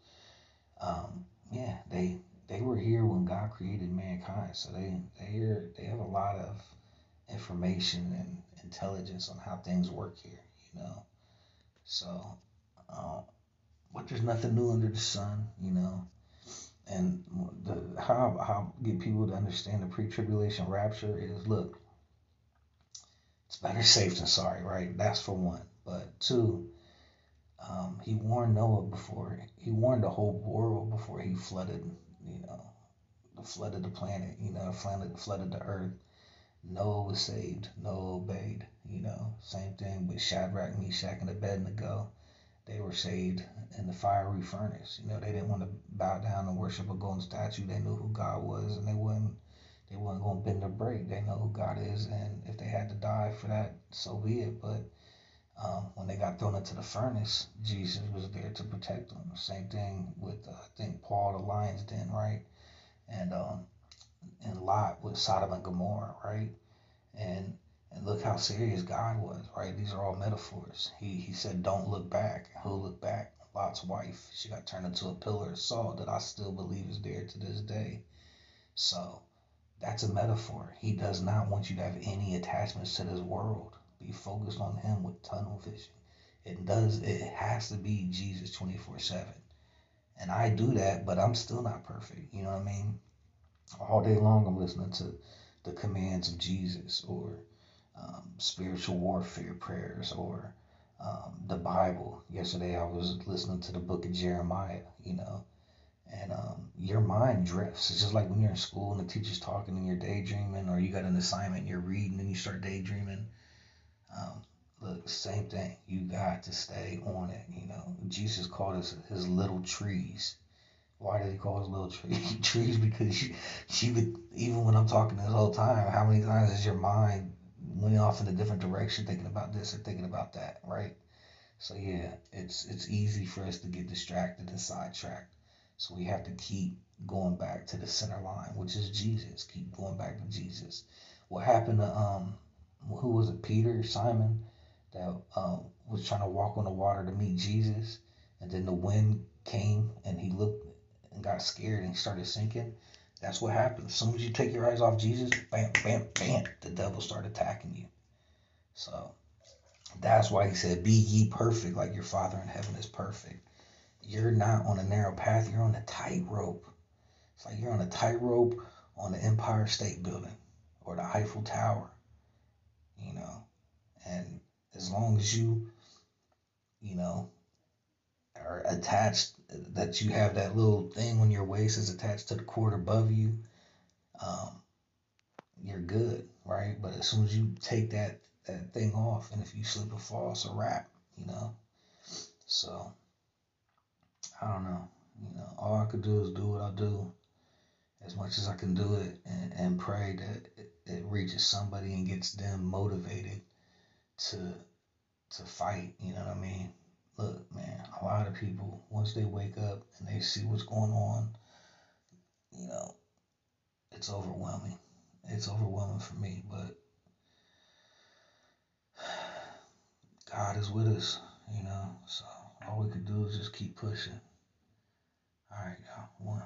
Um, 0.80 1.24
yeah, 1.50 1.78
they 1.90 2.20
they 2.48 2.60
were 2.60 2.76
here 2.76 3.06
when 3.06 3.24
God 3.24 3.52
created 3.52 3.90
mankind. 3.90 4.56
So 4.56 4.72
they 4.72 5.00
they 5.18 5.38
are, 5.38 5.70
they 5.78 5.84
have 5.84 5.98
a 5.98 6.04
lot 6.04 6.36
of 6.36 6.62
information 7.28 8.12
and 8.18 8.42
intelligence 8.62 9.28
on 9.28 9.38
how 9.38 9.56
things 9.56 9.90
work 9.90 10.16
here, 10.22 10.40
you 10.72 10.80
know. 10.80 11.02
So, 11.84 12.38
uh, 12.88 13.20
but 13.92 14.08
there's 14.08 14.22
nothing 14.22 14.54
new 14.54 14.70
under 14.70 14.88
the 14.88 14.98
sun, 14.98 15.48
you 15.60 15.70
know. 15.70 16.06
And 16.86 17.24
the 17.64 18.00
how 18.00 18.36
how 18.38 18.74
get 18.82 19.00
people 19.00 19.26
to 19.26 19.34
understand 19.34 19.82
the 19.82 19.86
pre-tribulation 19.86 20.68
rapture 20.68 21.18
is 21.18 21.46
look, 21.46 21.78
it's 23.46 23.56
better 23.56 23.82
safe 23.82 24.16
than 24.16 24.26
sorry, 24.26 24.62
right? 24.62 24.96
That's 24.96 25.20
for 25.20 25.32
one. 25.32 25.62
But 25.86 26.20
two, 26.20 26.68
um, 27.66 28.00
he 28.04 28.14
warned 28.14 28.54
Noah 28.54 28.82
before 28.82 29.40
he 29.56 29.70
warned 29.70 30.02
the 30.02 30.10
whole 30.10 30.32
world 30.44 30.90
before 30.90 31.20
he 31.20 31.34
flooded, 31.34 31.90
you 32.26 32.38
know, 32.46 32.60
the 33.36 33.44
flooded 33.44 33.82
the 33.82 33.88
planet, 33.88 34.36
you 34.38 34.52
know, 34.52 34.72
flooded 34.72 35.18
flooded 35.18 35.52
the 35.52 35.62
earth 35.62 35.92
Noah 36.66 37.02
was 37.02 37.20
saved. 37.20 37.68
Noah 37.76 38.16
obeyed. 38.16 38.66
You 38.88 39.00
know, 39.00 39.34
same 39.40 39.74
thing 39.74 40.06
with 40.06 40.20
Shadrach, 40.20 40.76
Meshach, 40.78 41.18
and 41.20 41.30
Abednego. 41.30 42.10
They 42.66 42.80
were 42.80 42.92
saved 42.92 43.42
in 43.76 43.86
the 43.86 43.92
fiery 43.92 44.40
furnace. 44.40 45.00
You 45.02 45.10
know, 45.10 45.20
they 45.20 45.32
didn't 45.32 45.48
want 45.48 45.62
to 45.62 45.68
bow 45.88 46.18
down 46.18 46.48
and 46.48 46.56
worship 46.56 46.90
a 46.90 46.94
golden 46.94 47.20
statue. 47.20 47.66
They 47.66 47.78
knew 47.78 47.96
who 47.96 48.08
God 48.08 48.42
was, 48.42 48.76
and 48.76 48.86
they 48.86 48.94
wouldn't. 48.94 49.34
They 49.90 49.96
weren't 49.96 50.22
going 50.22 50.38
to 50.38 50.44
bend 50.44 50.64
or 50.64 50.68
break. 50.68 51.08
They 51.08 51.20
know 51.20 51.36
who 51.36 51.50
God 51.50 51.78
is, 51.78 52.06
and 52.06 52.42
if 52.46 52.56
they 52.56 52.66
had 52.66 52.88
to 52.88 52.94
die 52.94 53.32
for 53.38 53.48
that, 53.48 53.76
so 53.90 54.16
be 54.16 54.40
it. 54.40 54.60
But 54.60 54.88
um, 55.62 55.90
when 55.94 56.06
they 56.06 56.16
got 56.16 56.38
thrown 56.38 56.54
into 56.54 56.74
the 56.74 56.82
furnace, 56.82 57.46
Jesus 57.62 58.02
was 58.12 58.28
there 58.30 58.50
to 58.50 58.64
protect 58.64 59.10
them. 59.10 59.30
Same 59.34 59.68
thing 59.68 60.12
with 60.18 60.46
uh, 60.48 60.52
I 60.52 60.66
think 60.76 61.02
Paul 61.02 61.32
the 61.32 61.38
lion's 61.38 61.82
den, 61.82 62.10
right? 62.10 62.42
And 63.08 63.32
um, 63.32 63.66
and 64.44 64.60
Lot 64.62 65.02
with 65.02 65.16
Sodom 65.18 65.52
and 65.52 65.62
Gomorrah, 65.64 66.14
right? 66.24 66.50
And 67.14 67.54
and 67.92 68.06
look 68.06 68.22
how 68.22 68.36
serious 68.36 68.82
God 68.82 69.18
was, 69.18 69.46
right? 69.56 69.76
These 69.76 69.92
are 69.92 70.04
all 70.04 70.14
metaphors. 70.14 70.90
He 70.98 71.20
he 71.20 71.32
said, 71.32 71.62
"Don't 71.62 71.88
look 71.88 72.08
back." 72.10 72.50
Who 72.62 72.74
look 72.74 73.00
back? 73.00 73.32
Lot's 73.54 73.84
wife. 73.84 74.28
She 74.34 74.48
got 74.48 74.66
turned 74.66 74.86
into 74.86 75.08
a 75.08 75.14
pillar 75.14 75.50
of 75.50 75.58
salt 75.58 75.98
that 75.98 76.08
I 76.08 76.18
still 76.18 76.52
believe 76.52 76.88
is 76.88 77.00
there 77.00 77.24
to 77.24 77.38
this 77.38 77.60
day. 77.60 78.02
So, 78.74 79.22
That's 79.80 80.02
a 80.02 80.08
metaphor. 80.08 80.74
He 80.80 80.92
does 80.92 81.20
not 81.20 81.48
want 81.48 81.70
you 81.70 81.76
to 81.76 81.82
have 81.82 81.96
any 82.02 82.34
attachments 82.34 82.96
to 82.96 83.04
this 83.04 83.20
world. 83.20 83.76
Be 84.00 84.12
focused 84.12 84.60
on 84.60 84.76
him 84.78 85.02
with 85.02 85.22
tunnel 85.22 85.58
vision. 85.58 85.92
It 86.44 86.64
does 86.66 86.98
it 86.98 87.22
has 87.34 87.68
to 87.68 87.76
be 87.76 88.04
Jesus 88.10 88.50
24/7. 88.56 89.34
And 90.18 90.30
I 90.32 90.50
do 90.50 90.74
that, 90.74 91.04
but 91.06 91.18
I'm 91.18 91.34
still 91.34 91.62
not 91.62 91.84
perfect. 91.84 92.34
You 92.34 92.42
know 92.42 92.50
what 92.50 92.60
I 92.60 92.64
mean? 92.64 92.98
All 93.80 94.02
day 94.02 94.16
long 94.16 94.46
I'm 94.46 94.58
listening 94.58 94.90
to 94.92 95.18
the 95.64 95.72
commands 95.72 96.28
of 96.28 96.38
Jesus 96.38 97.04
or 97.08 97.38
um, 97.98 98.30
spiritual 98.38 98.98
warfare 98.98 99.54
prayers 99.54 100.12
or 100.12 100.54
um, 101.00 101.40
the 101.46 101.56
Bible. 101.56 102.22
Yesterday 102.28 102.76
I 102.76 102.84
was 102.84 103.26
listening 103.26 103.60
to 103.62 103.72
the 103.72 103.78
book 103.80 104.04
of 104.04 104.12
Jeremiah, 104.12 104.82
you 105.02 105.14
know, 105.14 105.44
and 106.12 106.32
um, 106.32 106.70
your 106.78 107.00
mind 107.00 107.46
drifts. 107.46 107.90
It's 107.90 108.00
just 108.00 108.14
like 108.14 108.28
when 108.28 108.40
you're 108.40 108.50
in 108.50 108.56
school 108.56 108.92
and 108.92 109.00
the 109.00 109.12
teacher's 109.12 109.38
talking 109.38 109.76
and 109.76 109.86
you're 109.86 109.96
daydreaming, 109.96 110.68
or 110.68 110.78
you 110.78 110.92
got 110.92 111.04
an 111.04 111.16
assignment, 111.16 111.62
and 111.62 111.68
you're 111.68 111.78
reading 111.80 112.20
and 112.20 112.28
you 112.28 112.36
start 112.36 112.60
daydreaming. 112.60 113.26
Um, 114.16 114.42
look, 114.80 115.08
same 115.08 115.48
thing. 115.48 115.76
You 115.86 116.00
got 116.00 116.44
to 116.44 116.52
stay 116.52 117.00
on 117.06 117.30
it. 117.30 117.44
You 117.48 117.66
know, 117.66 117.96
Jesus 118.08 118.46
called 118.46 118.76
us 118.76 118.94
his 119.08 119.26
little 119.26 119.60
trees. 119.62 120.36
Why 120.98 121.22
did 121.22 121.32
he 121.32 121.38
call 121.38 121.62
us 121.62 121.68
little 121.68 121.90
trees? 121.90 122.36
trees 122.42 122.78
because 122.78 123.14
she, 123.14 123.34
you 123.86 123.94
would 123.94 124.18
even 124.32 124.64
when 124.64 124.76
I'm 124.76 124.86
talking 124.88 125.18
this 125.18 125.26
whole 125.26 125.52
time, 125.52 125.90
how 125.90 126.04
many 126.04 126.24
times 126.24 126.52
is 126.52 126.64
your 126.64 126.74
mind 126.74 127.32
went 127.60 127.98
off 127.98 128.20
in 128.20 128.28
a 128.28 128.32
different 128.32 128.62
direction, 128.62 129.06
thinking 129.06 129.26
about 129.26 129.52
this 129.52 129.74
and 129.74 129.84
thinking 129.84 130.04
about 130.04 130.34
that, 130.34 130.60
right? 130.64 130.94
So 131.58 131.74
yeah, 131.74 132.14
it's 132.32 132.66
it's 132.66 132.90
easy 132.90 133.26
for 133.26 133.44
us 133.44 133.58
to 133.58 133.68
get 133.68 133.88
distracted 133.88 134.48
and 134.50 134.60
sidetracked. 134.60 135.34
So 135.76 135.94
we 135.94 136.04
have 136.04 136.24
to 136.24 136.32
keep 136.32 136.78
going 137.06 137.36
back 137.36 137.66
to 137.68 137.76
the 137.76 137.86
center 137.86 138.20
line, 138.20 138.52
which 138.54 138.76
is 138.76 138.90
Jesus. 138.90 139.44
Keep 139.44 139.76
going 139.76 139.96
back 139.96 140.18
to 140.18 140.24
Jesus. 140.28 140.84
What 141.28 141.44
happened 141.44 141.78
to 141.78 141.96
um 141.96 142.34
who 142.98 143.08
was 143.10 143.28
it, 143.30 143.42
Peter, 143.42 143.82
Simon, 143.82 144.44
that 144.92 145.14
um, 145.36 145.66
was 145.86 146.06
trying 146.06 146.20
to 146.20 146.28
walk 146.28 146.56
on 146.58 146.64
the 146.64 146.70
water 146.70 147.04
to 147.04 147.12
meet 147.12 147.38
Jesus, 147.38 147.98
and 148.40 148.50
then 148.50 148.64
the 148.66 148.72
wind 148.72 149.24
came 149.44 149.90
and 150.04 150.18
he 150.18 150.30
looked 150.30 150.66
and 151.14 151.24
got 151.24 151.42
scared 151.42 151.84
and 151.84 151.96
started 151.96 152.26
sinking. 152.26 152.74
That's 153.20 153.40
what 153.40 153.52
happens. 153.52 153.92
As 153.92 153.94
soon 153.94 154.14
as 154.14 154.24
you 154.24 154.30
take 154.30 154.52
your 154.52 154.70
eyes 154.70 154.80
off 154.80 154.98
Jesus, 154.98 155.30
bam, 155.50 155.70
bam, 155.82 156.08
bam, 156.14 156.44
the 156.60 156.70
devil 156.70 157.00
start 157.00 157.26
attacking 157.26 157.74
you. 157.74 157.86
So 158.74 159.12
that's 160.00 160.30
why 160.30 160.48
he 160.48 160.54
said, 160.54 160.84
Be 160.84 160.92
ye 160.92 161.28
perfect 161.28 161.76
like 161.76 161.94
your 161.94 162.02
Father 162.02 162.38
in 162.38 162.48
heaven 162.48 162.74
is 162.74 162.86
perfect. 162.86 163.46
You're 164.02 164.32
not 164.32 164.66
on 164.66 164.78
a 164.78 164.84
narrow 164.84 165.14
path, 165.14 165.50
you're 165.50 165.62
on 165.62 165.74
a 165.74 165.82
tightrope. 165.82 166.66
It's 167.36 167.46
like 167.46 167.58
you're 167.58 167.72
on 167.72 167.80
a 167.80 167.86
tightrope 167.86 168.60
on 168.98 169.12
the 169.12 169.18
Empire 169.18 169.66
State 169.66 170.02
Building 170.02 170.36
or 170.84 170.96
the 170.96 171.04
Eiffel 171.04 171.42
Tower, 171.42 171.90
you 172.98 173.14
know. 173.14 173.44
And 174.06 174.40
as 174.74 174.90
long 174.90 175.16
as 175.16 175.36
you, 175.36 175.70
you 176.80 176.94
know, 176.94 177.30
are 178.36 178.62
attached, 178.66 179.32
that 179.74 180.00
you 180.00 180.10
have 180.10 180.34
that 180.34 180.56
little 180.56 180.88
thing 180.90 181.20
when 181.20 181.30
your 181.30 181.44
waist 181.44 181.78
is 181.78 181.90
attached 181.90 182.28
to 182.28 182.34
the 182.34 182.42
cord 182.42 182.74
above 182.74 183.10
you, 183.10 183.38
um, 184.24 184.60
you're 185.62 185.80
good, 185.80 186.28
right? 186.44 186.76
But 186.80 186.94
as 186.94 187.08
soon 187.08 187.24
as 187.24 187.36
you 187.36 187.54
take 187.60 187.90
that 187.90 188.20
that 188.46 188.74
thing 188.74 188.92
off, 188.92 189.32
and 189.32 189.42
if 189.42 189.54
you 189.54 189.64
slip 189.64 189.92
or 189.92 189.98
fall, 189.98 190.32
it's 190.32 190.44
a 190.44 190.52
wrap, 190.52 190.90
you 191.16 191.26
know. 191.26 191.54
So 192.46 192.92
I 194.42 194.52
don't 194.52 194.64
know, 194.64 194.88
you 195.22 195.34
know. 195.36 195.48
All 195.58 195.76
I 195.76 195.86
could 195.86 196.02
do 196.02 196.22
is 196.22 196.30
do 196.30 196.46
what 196.46 196.60
I 196.60 196.70
do 196.76 197.10
as 198.04 198.16
much 198.16 198.36
as 198.36 198.48
I 198.48 198.54
can 198.54 198.74
do 198.74 198.94
it, 198.96 199.18
and, 199.24 199.52
and 199.56 199.80
pray 199.80 200.16
that 200.18 200.60
it, 200.60 200.72
it 200.84 201.04
reaches 201.06 201.46
somebody 201.46 201.94
and 201.94 202.06
gets 202.06 202.32
them 202.32 202.66
motivated 202.66 203.40
to 204.18 204.54
to 205.30 205.42
fight. 205.42 205.94
You 205.98 206.12
know 206.12 206.20
what 206.20 206.36
I 206.36 206.40
mean? 206.40 206.72
Look, 207.16 207.52
man, 207.52 207.82
a 208.00 208.04
lot 208.04 208.26
of 208.26 208.34
people 208.34 208.82
once 208.90 209.12
they 209.12 209.24
wake 209.24 209.56
up 209.58 209.82
and 209.98 210.08
they 210.08 210.20
see 210.20 210.44
what's 210.44 210.62
going 210.62 210.92
on, 210.92 211.30
you 212.50 212.66
know, 212.66 212.90
it's 213.92 214.10
overwhelming. 214.10 214.76
It's 215.24 215.48
overwhelming 215.48 216.00
for 216.00 216.14
me, 216.14 216.42
but 216.44 216.74
God 220.30 220.56
is 220.56 220.70
with 220.70 220.88
us, 220.88 221.18
you 221.50 221.62
know. 221.62 221.96
So 222.06 222.24
all 222.66 222.78
we 222.78 222.88
could 222.88 223.04
do 223.04 223.24
is 223.26 223.36
just 223.36 223.52
keep 223.52 223.76
pushing. 223.76 224.18
All 225.52 225.64
right, 225.64 225.78
y'all. 225.86 226.08
One. 226.18 226.42